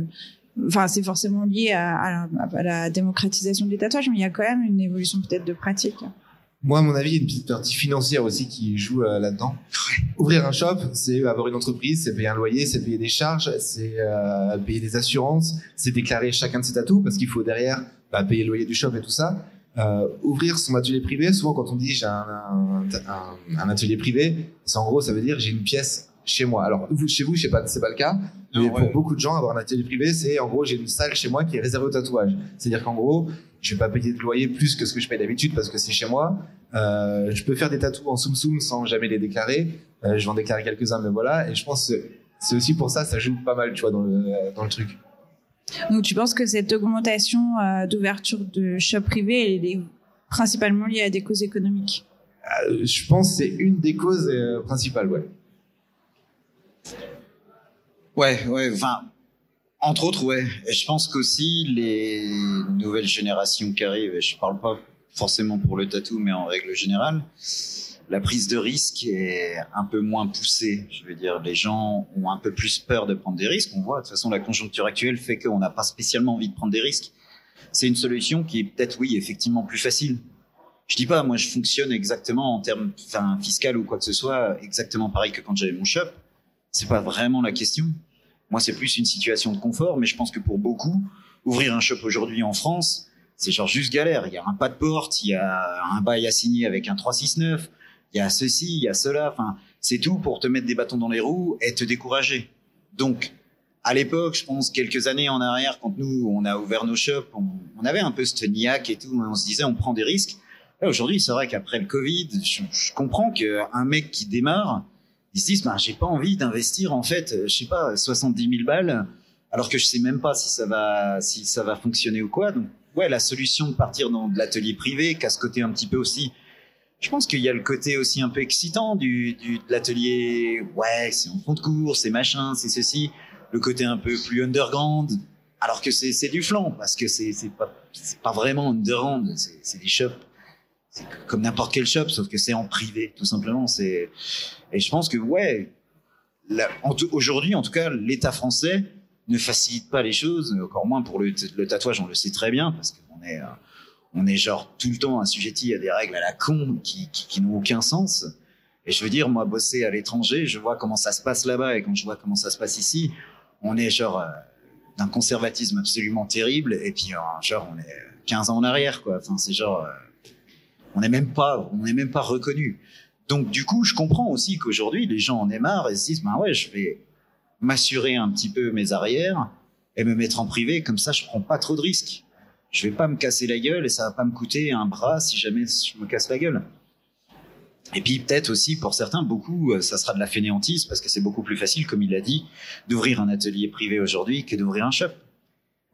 Enfin, 0.66 0.88
c'est 0.88 1.04
forcément 1.04 1.44
lié 1.44 1.70
à, 1.70 1.96
à 1.96 2.10
la, 2.10 2.28
à 2.58 2.62
la 2.64 2.90
démocratisation 2.90 3.66
des 3.66 3.78
tatouages, 3.78 4.08
mais 4.08 4.16
il 4.16 4.20
y 4.22 4.24
a 4.24 4.30
quand 4.30 4.42
même 4.42 4.62
une 4.62 4.80
évolution 4.80 5.20
peut-être 5.20 5.44
de 5.44 5.52
pratique. 5.52 6.02
Moi, 6.62 6.80
à 6.80 6.82
mon 6.82 6.94
avis, 6.96 7.10
il 7.10 7.14
y 7.14 7.18
a 7.18 7.20
une 7.20 7.26
petite 7.26 7.46
partie 7.48 7.74
financière 7.74 8.24
aussi 8.24 8.48
qui 8.48 8.76
joue 8.78 9.04
euh, 9.04 9.20
là-dedans. 9.20 9.54
Ouvrir 10.18 10.44
un 10.44 10.50
shop, 10.52 10.76
c'est 10.92 11.22
avoir 11.24 11.46
une 11.46 11.54
entreprise, 11.54 12.02
c'est 12.04 12.14
payer 12.16 12.28
un 12.28 12.34
loyer, 12.34 12.66
c'est 12.66 12.82
payer 12.84 12.98
des 12.98 13.08
charges, 13.08 13.50
c'est 13.60 13.94
euh, 13.98 14.58
payer 14.58 14.80
des 14.80 14.96
assurances, 14.96 15.54
c'est 15.76 15.92
déclarer 15.92 16.32
chacun 16.32 16.58
de 16.58 16.64
ses 16.64 16.72
tatous 16.74 17.02
parce 17.04 17.16
qu'il 17.16 17.28
faut 17.28 17.44
derrière 17.44 17.80
bah, 18.10 18.24
payer 18.24 18.42
le 18.42 18.48
loyer 18.48 18.66
du 18.66 18.74
shop 18.74 18.92
et 18.96 19.00
tout 19.00 19.08
ça. 19.10 19.44
Euh, 19.76 20.08
ouvrir 20.24 20.58
son 20.58 20.74
atelier 20.74 21.00
privé, 21.00 21.32
souvent 21.32 21.52
quand 21.54 21.70
on 21.70 21.76
dit 21.76 21.92
j'ai 21.92 22.06
un, 22.06 22.26
un, 22.28 22.82
un- 23.06 23.58
un 23.62 23.68
atelier 23.68 23.96
privé, 23.96 24.50
c'est 24.64 24.78
en 24.78 24.84
gros 24.86 25.00
ça 25.00 25.12
veut 25.12 25.20
dire 25.22 25.38
j'ai 25.38 25.50
une 25.50 25.62
pièce 25.62 26.08
chez 26.28 26.44
moi. 26.44 26.64
Alors 26.64 26.86
vous, 26.90 27.08
chez 27.08 27.24
vous, 27.24 27.34
je 27.34 27.42
sais 27.42 27.50
pas, 27.50 27.66
c'est 27.66 27.80
pas 27.80 27.88
le 27.88 27.94
cas, 27.94 28.18
mais 28.54 28.62
ouais. 28.62 28.70
pour 28.70 28.92
beaucoup 28.92 29.14
de 29.14 29.20
gens, 29.20 29.36
avoir 29.36 29.56
un 29.56 29.60
atelier 29.60 29.84
privé, 29.84 30.12
c'est 30.12 30.38
en 30.38 30.48
gros 30.48 30.64
j'ai 30.64 30.76
une 30.76 30.86
salle 30.86 31.14
chez 31.14 31.28
moi 31.28 31.44
qui 31.44 31.56
est 31.56 31.60
réservée 31.60 31.86
au 31.86 31.90
tatouage. 31.90 32.32
C'est-à-dire 32.56 32.84
qu'en 32.84 32.94
gros, 32.94 33.28
je 33.60 33.74
vais 33.74 33.78
pas 33.78 33.88
payer 33.88 34.12
de 34.12 34.18
loyer 34.18 34.48
plus 34.48 34.76
que 34.76 34.86
ce 34.86 34.94
que 34.94 35.00
je 35.00 35.08
paye 35.08 35.18
d'habitude 35.18 35.54
parce 35.54 35.68
que 35.68 35.78
c'est 35.78 35.92
chez 35.92 36.06
moi. 36.06 36.38
Euh, 36.74 37.30
je 37.30 37.44
peux 37.44 37.54
faire 37.54 37.70
des 37.70 37.78
tatous 37.78 38.06
en 38.06 38.16
soum 38.16 38.34
soum 38.34 38.60
sans 38.60 38.84
jamais 38.84 39.08
les 39.08 39.18
déclarer. 39.18 39.68
Euh, 40.04 40.18
je 40.18 40.24
vais 40.24 40.30
en 40.30 40.34
déclarer 40.34 40.62
quelques-uns, 40.62 41.00
mais 41.02 41.10
voilà. 41.10 41.50
Et 41.50 41.54
je 41.54 41.64
pense 41.64 41.88
que 41.88 41.94
c'est 42.40 42.56
aussi 42.56 42.74
pour 42.74 42.90
ça, 42.90 43.04
ça 43.04 43.18
joue 43.18 43.36
pas 43.44 43.54
mal, 43.54 43.72
tu 43.72 43.80
vois, 43.80 43.90
dans 43.90 44.02
le, 44.02 44.54
dans 44.54 44.64
le 44.64 44.70
truc. 44.70 44.98
Donc, 45.90 46.02
tu 46.02 46.14
penses 46.14 46.34
que 46.34 46.46
cette 46.46 46.72
augmentation 46.72 47.40
euh, 47.58 47.86
d'ouverture 47.86 48.38
de 48.38 48.78
shops 48.78 49.00
privés, 49.00 49.56
elle 49.56 49.64
est 49.64 49.80
principalement 50.30 50.86
liée 50.86 51.02
à 51.02 51.10
des 51.10 51.22
causes 51.22 51.42
économiques? 51.42 52.04
Euh, 52.66 52.84
je 52.84 53.06
pense 53.06 53.30
que 53.30 53.44
c'est 53.44 53.48
une 53.48 53.78
des 53.78 53.96
causes 53.96 54.28
euh, 54.28 54.60
principales, 54.60 55.08
ouais. 55.08 55.28
Ouais, 58.16 58.44
ouais, 58.46 58.70
enfin, 58.72 59.02
entre 59.80 60.04
autres, 60.04 60.24
ouais. 60.24 60.44
Et 60.66 60.72
je 60.72 60.86
pense 60.86 61.06
qu'aussi 61.08 61.64
les 61.68 62.28
nouvelles 62.70 63.06
générations 63.06 63.72
qui 63.72 63.84
arrivent, 63.84 64.14
et 64.14 64.20
je 64.20 64.36
parle 64.36 64.60
pas 64.60 64.78
forcément 65.14 65.58
pour 65.58 65.76
le 65.76 65.88
tatou, 65.88 66.18
mais 66.18 66.32
en 66.32 66.46
règle 66.46 66.74
générale, 66.74 67.22
la 68.08 68.20
prise 68.20 68.48
de 68.48 68.56
risque 68.56 69.04
est 69.04 69.56
un 69.74 69.84
peu 69.84 70.00
moins 70.00 70.26
poussée. 70.26 70.86
Je 70.90 71.04
veux 71.04 71.14
dire, 71.14 71.40
les 71.40 71.54
gens 71.54 72.08
ont 72.16 72.30
un 72.30 72.38
peu 72.38 72.52
plus 72.52 72.78
peur 72.78 73.06
de 73.06 73.14
prendre 73.14 73.36
des 73.36 73.46
risques. 73.46 73.70
On 73.76 73.82
voit, 73.82 73.98
de 73.98 74.02
toute 74.04 74.10
façon, 74.10 74.30
la 74.30 74.40
conjoncture 74.40 74.86
actuelle 74.86 75.18
fait 75.18 75.38
qu'on 75.38 75.58
n'a 75.58 75.70
pas 75.70 75.82
spécialement 75.82 76.34
envie 76.34 76.48
de 76.48 76.54
prendre 76.54 76.72
des 76.72 76.80
risques. 76.80 77.12
C'est 77.70 77.86
une 77.86 77.96
solution 77.96 78.44
qui 78.44 78.60
est 78.60 78.64
peut-être, 78.64 78.98
oui, 78.98 79.16
effectivement 79.16 79.62
plus 79.62 79.78
facile. 79.78 80.18
Je 80.86 80.96
dis 80.96 81.06
pas, 81.06 81.22
moi, 81.22 81.36
je 81.36 81.48
fonctionne 81.48 81.92
exactement 81.92 82.54
en 82.54 82.60
termes 82.60 82.92
enfin, 83.06 83.38
ou 83.76 83.84
quoi 83.84 83.98
que 83.98 84.04
ce 84.04 84.14
soit, 84.14 84.56
exactement 84.62 85.10
pareil 85.10 85.32
que 85.32 85.42
quand 85.42 85.54
j'avais 85.54 85.72
mon 85.72 85.84
shop. 85.84 86.08
C'est 86.72 86.88
pas 86.88 87.00
vraiment 87.00 87.42
la 87.42 87.52
question. 87.52 87.86
Moi, 88.50 88.60
c'est 88.60 88.74
plus 88.74 88.96
une 88.96 89.04
situation 89.04 89.52
de 89.52 89.58
confort, 89.58 89.98
mais 89.98 90.06
je 90.06 90.16
pense 90.16 90.30
que 90.30 90.40
pour 90.40 90.58
beaucoup, 90.58 91.04
ouvrir 91.44 91.74
un 91.74 91.80
shop 91.80 91.98
aujourd'hui 92.02 92.42
en 92.42 92.52
France, 92.52 93.08
c'est 93.36 93.52
genre 93.52 93.68
juste 93.68 93.92
galère. 93.92 94.26
Il 94.26 94.32
y 94.32 94.38
a 94.38 94.44
un 94.46 94.54
pas 94.54 94.68
de 94.68 94.74
porte, 94.74 95.22
il 95.22 95.30
y 95.30 95.34
a 95.34 95.82
un 95.92 96.00
bail 96.00 96.26
à 96.26 96.30
signer 96.30 96.66
avec 96.66 96.88
un 96.88 96.96
369, 96.96 97.70
il 98.12 98.18
y 98.18 98.20
a 98.20 98.30
ceci, 98.30 98.78
il 98.78 98.82
y 98.82 98.88
a 98.88 98.94
cela. 98.94 99.30
Enfin, 99.32 99.56
c'est 99.80 99.98
tout 99.98 100.18
pour 100.18 100.40
te 100.40 100.46
mettre 100.46 100.66
des 100.66 100.74
bâtons 100.74 100.96
dans 100.96 101.08
les 101.08 101.20
roues 101.20 101.58
et 101.60 101.74
te 101.74 101.84
décourager. 101.84 102.50
Donc, 102.94 103.32
à 103.84 103.94
l'époque, 103.94 104.34
je 104.34 104.44
pense 104.44 104.70
quelques 104.70 105.06
années 105.06 105.28
en 105.28 105.40
arrière, 105.40 105.78
quand 105.80 105.94
nous 105.96 106.28
on 106.28 106.44
a 106.44 106.56
ouvert 106.58 106.84
nos 106.84 106.96
shops, 106.96 107.28
on, 107.34 107.84
avait 107.84 108.00
un 108.00 108.10
peu 108.10 108.24
ce 108.24 108.44
niaque 108.44 108.90
et 108.90 108.96
tout. 108.96 109.22
On 109.24 109.34
se 109.34 109.46
disait, 109.46 109.64
on 109.64 109.74
prend 109.74 109.94
des 109.94 110.02
risques. 110.02 110.36
Aujourd'hui, 110.82 111.20
c'est 111.20 111.32
vrai 111.32 111.48
qu'après 111.48 111.78
le 111.78 111.86
Covid, 111.86 112.28
je, 112.44 112.62
je 112.70 112.92
comprends 112.92 113.30
qu'un 113.30 113.84
mec 113.84 114.10
qui 114.10 114.26
démarre, 114.26 114.84
ils 115.34 115.40
se 115.40 115.46
disent, 115.46 115.62
bah, 115.62 115.76
j'ai 115.78 115.94
pas 115.94 116.06
envie 116.06 116.36
d'investir 116.36 116.92
en 116.92 117.02
fait, 117.02 117.34
je 117.46 117.54
sais 117.54 117.66
pas, 117.66 117.96
70 117.96 118.48
000 118.50 118.64
balles, 118.64 119.06
alors 119.50 119.68
que 119.68 119.78
je 119.78 119.86
sais 119.86 119.98
même 119.98 120.20
pas 120.20 120.34
si 120.34 120.48
ça 120.48 120.66
va, 120.66 121.20
si 121.20 121.44
ça 121.44 121.62
va 121.62 121.76
fonctionner 121.76 122.22
ou 122.22 122.28
quoi. 122.28 122.52
Donc, 122.52 122.66
ouais, 122.96 123.08
la 123.08 123.18
solution 123.18 123.68
de 123.68 123.74
partir 123.74 124.10
dans 124.10 124.28
de 124.28 124.36
l'atelier 124.36 124.74
privé, 124.74 125.14
qu'à 125.14 125.30
ce 125.30 125.38
côté 125.38 125.62
un 125.62 125.70
petit 125.70 125.86
peu 125.86 125.96
aussi. 125.96 126.32
Je 127.00 127.10
pense 127.10 127.26
qu'il 127.26 127.38
y 127.40 127.48
a 127.48 127.52
le 127.52 127.62
côté 127.62 127.96
aussi 127.96 128.22
un 128.22 128.28
peu 128.28 128.40
excitant 128.40 128.96
du, 128.96 129.34
du 129.34 129.58
de 129.58 129.64
l'atelier. 129.68 130.62
Ouais, 130.74 131.10
c'est 131.12 131.30
en 131.30 131.38
fond 131.38 131.54
de 131.54 131.60
cours, 131.60 131.96
c'est 131.96 132.10
machin, 132.10 132.54
c'est 132.56 132.68
ceci. 132.68 133.10
Le 133.52 133.60
côté 133.60 133.84
un 133.84 133.96
peu 133.96 134.14
plus 134.26 134.42
underground, 134.42 135.12
alors 135.60 135.80
que 135.80 135.90
c'est 135.90 136.28
du 136.28 136.42
flanc 136.42 136.72
parce 136.72 136.96
que 136.96 137.08
c'est 137.08 137.32
pas 137.56 137.72
pas 138.22 138.32
vraiment 138.32 138.70
underground, 138.70 139.32
c'est 139.36 139.78
des 139.78 139.88
shops 139.88 140.27
c'est 140.90 141.04
comme 141.26 141.42
n'importe 141.42 141.72
quel 141.72 141.86
shop, 141.86 142.08
sauf 142.08 142.28
que 142.28 142.38
c'est 142.38 142.54
en 142.54 142.66
privé, 142.66 143.12
tout 143.16 143.24
simplement. 143.24 143.66
C'est 143.66 144.10
et 144.72 144.80
je 144.80 144.90
pense 144.90 145.08
que 145.08 145.18
ouais, 145.18 145.72
aujourd'hui, 147.12 147.54
en 147.54 147.62
tout 147.62 147.70
cas, 147.70 147.90
l'État 147.90 148.32
français 148.32 148.84
ne 149.28 149.38
facilite 149.38 149.90
pas 149.90 150.02
les 150.02 150.12
choses, 150.12 150.56
encore 150.62 150.86
moins 150.86 151.02
pour 151.02 151.18
le, 151.18 151.34
le 151.56 151.66
tatouage, 151.66 152.00
on 152.00 152.06
le 152.06 152.14
sait 152.14 152.30
très 152.30 152.50
bien, 152.50 152.72
parce 152.72 152.92
qu'on 152.92 153.22
est, 153.22 153.40
euh, 153.40 153.46
on 154.14 154.26
est 154.26 154.36
genre 154.36 154.74
tout 154.78 154.88
le 154.88 154.96
temps 154.96 155.20
assujetti 155.20 155.74
à 155.74 155.78
des 155.78 155.90
règles 155.90 156.16
à 156.16 156.20
la 156.20 156.32
con 156.32 156.80
qui, 156.82 157.10
qui, 157.12 157.26
qui 157.26 157.40
n'ont 157.42 157.56
aucun 157.56 157.82
sens. 157.82 158.24
Et 158.86 158.92
je 158.92 159.04
veux 159.04 159.10
dire, 159.10 159.28
moi, 159.28 159.44
bosser 159.44 159.84
à 159.84 159.90
l'étranger, 159.90 160.46
je 160.46 160.58
vois 160.58 160.76
comment 160.76 160.96
ça 160.96 161.12
se 161.12 161.22
passe 161.22 161.44
là-bas, 161.44 161.76
et 161.76 161.82
quand 161.82 161.94
je 161.94 162.04
vois 162.04 162.16
comment 162.16 162.36
ça 162.36 162.50
se 162.50 162.56
passe 162.56 162.78
ici, 162.78 163.12
on 163.60 163.76
est 163.76 163.90
genre 163.90 164.20
euh, 164.20 164.26
d'un 164.96 165.08
conservatisme 165.08 165.78
absolument 165.78 166.24
terrible, 166.24 166.72
et 166.72 166.92
puis 166.92 167.12
euh, 167.12 167.18
genre 167.42 167.68
on 167.70 167.78
est 167.78 168.08
15 168.26 168.50
ans 168.50 168.56
en 168.56 168.64
arrière, 168.64 169.02
quoi. 169.02 169.18
Enfin, 169.18 169.36
c'est 169.36 169.52
genre, 169.52 169.84
euh, 169.84 169.90
on 170.94 171.00
n'est 171.00 171.08
même 171.08 171.32
pas, 171.32 171.70
on 171.72 171.84
n'est 171.84 171.92
même 171.92 172.10
pas 172.10 172.20
reconnu. 172.20 172.80
Donc 173.28 173.50
du 173.50 173.64
coup, 173.64 173.84
je 173.84 173.94
comprends 173.94 174.28
aussi 174.28 174.58
qu'aujourd'hui, 174.58 175.06
les 175.06 175.18
gens 175.18 175.40
en 175.40 175.50
aient 175.50 175.58
marre 175.58 175.88
et 175.90 175.96
se 175.96 176.06
disent, 176.06 176.22
ben 176.22 176.36
ouais, 176.36 176.54
je 176.54 176.70
vais 176.70 177.00
m'assurer 177.60 178.16
un 178.16 178.30
petit 178.30 178.50
peu 178.50 178.72
mes 178.72 178.92
arrières 178.92 179.50
et 179.96 180.04
me 180.04 180.14
mettre 180.14 180.40
en 180.40 180.46
privé, 180.46 180.82
comme 180.82 180.98
ça, 180.98 181.12
je 181.12 181.24
prends 181.24 181.40
pas 181.40 181.58
trop 181.58 181.76
de 181.76 181.80
risques. 181.80 182.24
Je 182.70 182.86
vais 182.86 182.94
pas 182.94 183.08
me 183.08 183.16
casser 183.16 183.46
la 183.46 183.58
gueule 183.58 183.86
et 183.86 183.88
ça 183.88 184.04
va 184.08 184.12
pas 184.12 184.24
me 184.24 184.32
coûter 184.32 184.72
un 184.72 184.86
bras 184.86 185.20
si 185.20 185.36
jamais 185.36 185.64
je 185.66 185.98
me 185.98 186.06
casse 186.06 186.28
la 186.28 186.38
gueule. 186.38 186.62
Et 187.94 188.02
puis 188.02 188.18
peut-être 188.18 188.50
aussi 188.50 188.78
pour 188.78 188.94
certains, 188.94 189.22
beaucoup, 189.22 189.72
euh, 189.72 189.80
ça 189.80 189.96
sera 189.96 190.12
de 190.12 190.18
la 190.18 190.26
fainéantise 190.26 190.84
parce 190.84 191.00
que 191.00 191.08
c'est 191.08 191.22
beaucoup 191.22 191.42
plus 191.42 191.56
facile, 191.56 191.86
comme 191.86 192.02
il 192.02 192.10
l'a 192.10 192.20
dit, 192.20 192.44
d'ouvrir 192.86 193.20
un 193.20 193.28
atelier 193.28 193.68
privé 193.68 193.98
aujourd'hui 193.98 194.44
que 194.44 194.56
d'ouvrir 194.56 194.84
un 194.84 194.90
shop. 194.90 195.08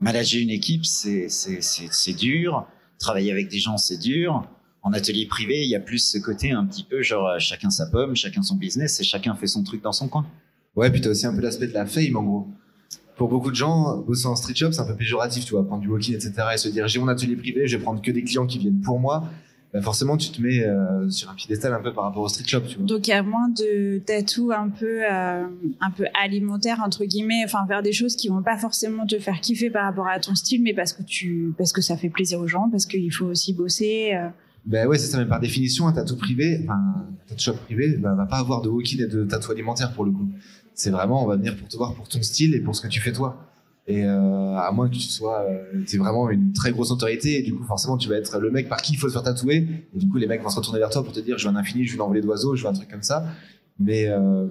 Manager 0.01 0.43
une 0.43 0.51
équipe, 0.51 0.85
c'est 0.85 1.29
dur. 2.17 2.67
Travailler 2.99 3.31
avec 3.31 3.49
des 3.49 3.59
gens, 3.59 3.77
c'est 3.77 3.99
dur. 3.99 4.49
En 4.85 4.93
atelier 4.93 5.27
privé, 5.27 5.63
il 5.65 5.69
y 5.71 5.75
a 5.75 5.81
plus 5.81 5.99
ce 5.99 6.19
côté 6.19 6.53
un 6.53 6.65
petit 6.67 6.85
peu 6.85 7.03
genre 7.03 7.27
euh, 7.27 7.39
chacun 7.39 7.71
sa 7.71 7.87
pomme, 7.87 8.15
chacun 8.15 8.43
son 8.43 8.57
business 8.57 9.01
et 9.01 9.05
chacun 9.05 9.35
fait 9.35 9.47
son 9.47 9.63
truc 9.65 9.83
dans 9.83 9.93
son 9.93 10.09
coin. 10.09 10.27
Ouais, 10.77 10.91
puis 10.91 11.01
t'as 11.01 11.11
aussi 11.11 11.27
un 11.27 11.35
peu 11.35 11.41
l'aspect 11.41 11.67
de 11.69 11.73
la 11.75 11.87
fame, 11.87 12.17
en 12.17 12.23
gros. 12.23 12.47
Pour 13.17 13.29
beaucoup 13.29 13.51
de 13.51 13.57
gens, 13.57 13.97
bosser 13.99 14.27
en 14.27 14.37
street 14.37 14.55
shop, 14.57 14.73
c'est 14.73 14.81
un 14.81 14.87
peu 14.87 14.97
péjoratif, 14.97 15.45
tu 15.45 15.53
vois, 15.53 15.65
prendre 15.67 15.81
du 15.83 15.89
walking, 15.89 16.15
etc. 16.15 16.33
et 16.55 16.59
se 16.59 16.69
dire, 16.69 16.87
j'ai 16.89 16.99
mon 16.99 17.09
atelier 17.09 17.37
privé, 17.37 17.67
je 17.67 17.77
vais 17.77 17.83
prendre 17.83 18.03
que 18.03 18.11
des 18.11 18.25
clients 18.25 18.47
qui 18.47 18.59
viennent 18.59 18.81
pour 18.81 18.99
moi. 18.99 19.25
Bah 19.73 19.81
forcément, 19.81 20.17
tu 20.17 20.31
te 20.31 20.41
mets 20.43 20.65
euh, 20.65 21.09
sur 21.11 21.31
un 21.31 21.35
piédestal 21.35 21.73
un 21.73 21.81
peu 21.81 21.93
par 21.93 22.05
rapport 22.05 22.23
au 22.23 22.29
street 22.29 22.45
shop, 22.47 22.61
tu 22.69 22.77
vois. 22.77 22.87
Donc 22.87 23.09
il 23.09 23.11
y 23.11 23.15
a 23.15 23.23
moins 23.25 23.49
de 23.49 23.99
tatou 24.05 24.53
un 24.53 24.69
peu 24.69 25.03
euh, 25.11 25.45
un 25.81 25.91
peu 25.91 26.05
alimentaire 26.23 26.81
entre 26.85 27.05
guillemets, 27.05 27.43
enfin 27.45 27.67
faire 27.67 27.83
des 27.83 27.93
choses 27.93 28.15
qui 28.15 28.29
vont 28.29 28.43
pas 28.43 28.57
forcément 28.59 29.05
te 29.07 29.19
faire 29.19 29.41
kiffer 29.41 29.71
par 29.71 29.85
rapport 29.85 30.07
à 30.07 30.21
ton 30.21 30.35
style, 30.37 30.63
mais 30.63 30.75
parce 30.75 30.93
que 30.93 31.03
tu 31.03 31.55
parce 31.57 31.73
que 31.73 31.81
ça 31.81 31.97
fait 31.97 32.09
plaisir 32.11 32.39
aux 32.41 32.47
gens, 32.47 32.69
parce 32.71 32.87
qu'il 32.87 33.13
faut 33.13 33.27
aussi 33.27 33.53
bosser. 33.55 34.13
euh. 34.15 34.29
Ben 34.67 34.87
ouais, 34.87 34.99
c'est 34.99 35.09
ça, 35.09 35.19
mais 35.19 35.27
par 35.27 35.41
définition, 35.41 35.87
un 35.89 35.93
tatou 35.93 36.17
privé, 36.17 36.67
un 36.69 37.07
tattoo 37.27 37.41
shop 37.41 37.55
privé, 37.65 37.97
bah, 37.99 38.15
va 38.15 38.27
pas 38.27 38.39
avoir 38.39 38.63
de 38.63 38.69
walking 38.69 39.03
et 39.03 39.07
de 39.07 39.25
tatou 39.25 39.53
alimentaire 39.53 39.93
pour 39.93 40.05
le 40.05 40.11
coup. 40.11 40.29
C'est 40.73 40.91
vraiment, 40.91 41.23
on 41.23 41.27
va 41.27 41.37
venir 41.37 41.57
pour 41.57 41.69
te 41.69 41.77
voir 41.77 41.95
pour 41.95 42.09
ton 42.09 42.23
style 42.23 42.55
et 42.55 42.61
pour 42.61 42.75
ce 42.75 42.81
que 42.81 42.89
tu 42.89 43.01
fais 43.01 43.13
toi. 43.13 43.37
Et 43.87 44.03
euh, 44.03 44.57
à 44.57 44.73
moins 44.73 44.89
que 44.89 44.95
tu 44.95 45.01
sois, 45.01 45.43
euh, 45.43 45.83
t'es 45.87 45.99
vraiment 45.99 46.31
une 46.31 46.55
très 46.55 46.73
grosse 46.73 46.91
autorité, 46.91 47.39
et 47.39 47.43
du 47.43 47.55
coup, 47.55 47.65
forcément, 47.65 47.99
tu 47.99 48.09
vas 48.09 48.17
être 48.17 48.39
le 48.39 48.51
mec 48.51 48.69
par 48.69 48.81
qui 48.81 48.95
il 48.95 48.97
faut 48.97 49.09
se 49.09 49.13
faire 49.13 49.23
tatouer. 49.23 49.87
Et 49.95 49.99
du 49.99 50.09
coup, 50.09 50.17
les 50.17 50.27
mecs 50.27 50.43
vont 50.43 50.49
se 50.49 50.57
retourner 50.57 50.79
vers 50.79 50.89
toi 50.89 51.05
pour 51.05 51.13
te 51.13 51.21
dire, 51.21 51.37
je 51.37 51.47
veux 51.47 51.55
un 51.55 51.57
infini, 51.57 51.85
je 51.85 51.95
veux 51.95 52.01
un 52.01 52.05
envolée 52.05 52.23
d'oiseaux, 52.23 52.57
je 52.57 52.63
veux 52.63 52.71
un 52.71 52.73
truc 52.73 52.91
comme 52.91 53.03
ça. 53.03 53.27
Mais, 53.79 54.07
euh, 54.09 54.47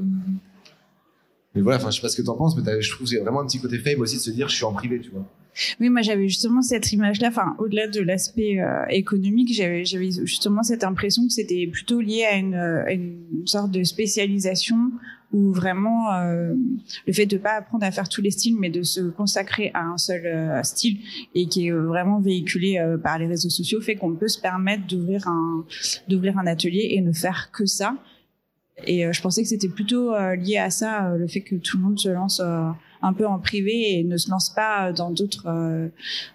mais 1.56 1.62
voilà, 1.62 1.78
enfin, 1.78 1.90
je 1.90 1.96
sais 1.96 2.02
pas 2.02 2.10
ce 2.10 2.18
que 2.18 2.22
t'en 2.22 2.36
penses, 2.36 2.56
mais 2.56 2.82
je 2.82 2.92
trouve 2.92 3.08
c'est 3.08 3.18
vraiment 3.18 3.42
un 3.42 3.48
petit 3.48 3.60
côté 3.60 3.80
fame 3.80 4.00
aussi 4.02 4.18
de 4.18 4.22
se 4.22 4.30
dire, 4.30 4.48
je 4.50 4.56
suis 4.56 4.66
en 4.66 4.74
privé, 4.74 5.00
tu 5.02 5.10
vois. 5.10 5.26
Oui, 5.80 5.90
moi 5.90 6.02
j'avais 6.02 6.28
justement 6.28 6.62
cette 6.62 6.92
image-là, 6.92 7.28
enfin 7.28 7.56
au-delà 7.60 7.88
de 7.88 8.02
l'aspect 8.02 8.60
euh, 8.60 8.86
économique, 8.90 9.54
j'avais 9.54 9.86
justement 9.86 10.64
cette 10.64 10.84
impression 10.84 11.28
que 11.28 11.34
c'était 11.34 11.68
plutôt 11.68 12.02
lié 12.02 12.24
à 12.24 12.36
une, 12.38 12.56
euh, 12.56 13.46
sorte 13.46 13.72
de 13.72 13.84
spécialisation 13.84 14.92
où 15.32 15.52
vraiment 15.52 16.14
euh, 16.14 16.54
le 17.08 17.14
fait 17.14 17.26
de 17.26 17.38
pas 17.38 17.54
apprendre 17.54 17.86
à 17.86 17.92
faire 17.92 18.08
tous 18.08 18.22
les 18.22 18.32
styles, 18.32 18.56
mais 18.60 18.70
de 18.70 18.84
se 18.84 19.02
consacrer 19.02 19.72
à 19.74 19.84
un 19.84 19.98
seul 19.98 20.62
style 20.64 21.00
et 21.34 21.48
qui 21.48 21.68
est 21.68 21.72
vraiment 21.72 22.20
véhiculé 22.20 22.80
par 23.04 23.18
les 23.18 23.26
réseaux 23.26 23.50
sociaux 23.50 23.82
fait 23.82 23.96
qu'on 23.96 24.14
peut 24.14 24.28
se 24.28 24.40
permettre 24.40 24.86
d'ouvrir 24.86 25.28
un 25.28 25.66
d'ouvrir 26.08 26.38
un 26.38 26.46
atelier 26.46 26.90
et 26.92 27.02
ne 27.02 27.12
faire 27.12 27.50
que 27.52 27.66
ça. 27.66 27.98
Et 28.86 29.12
je 29.12 29.22
pensais 29.24 29.42
que 29.42 29.48
c'était 29.48 29.70
plutôt 29.70 30.14
lié 30.36 30.58
à 30.58 30.70
ça, 30.70 31.16
le 31.18 31.28
fait 31.28 31.42
que 31.42 31.56
tout 31.56 31.78
le 31.78 31.84
monde 31.84 31.98
se 31.98 32.10
lance 32.10 32.40
un 33.04 33.14
peu 33.14 33.28
en 33.28 33.38
privé 33.38 34.00
et 34.00 34.04
ne 34.04 34.18
se 34.18 34.30
lance 34.32 34.50
pas 34.50 34.92
dans 34.92 35.12
d'autres 35.12 35.46
euh, 35.48 35.90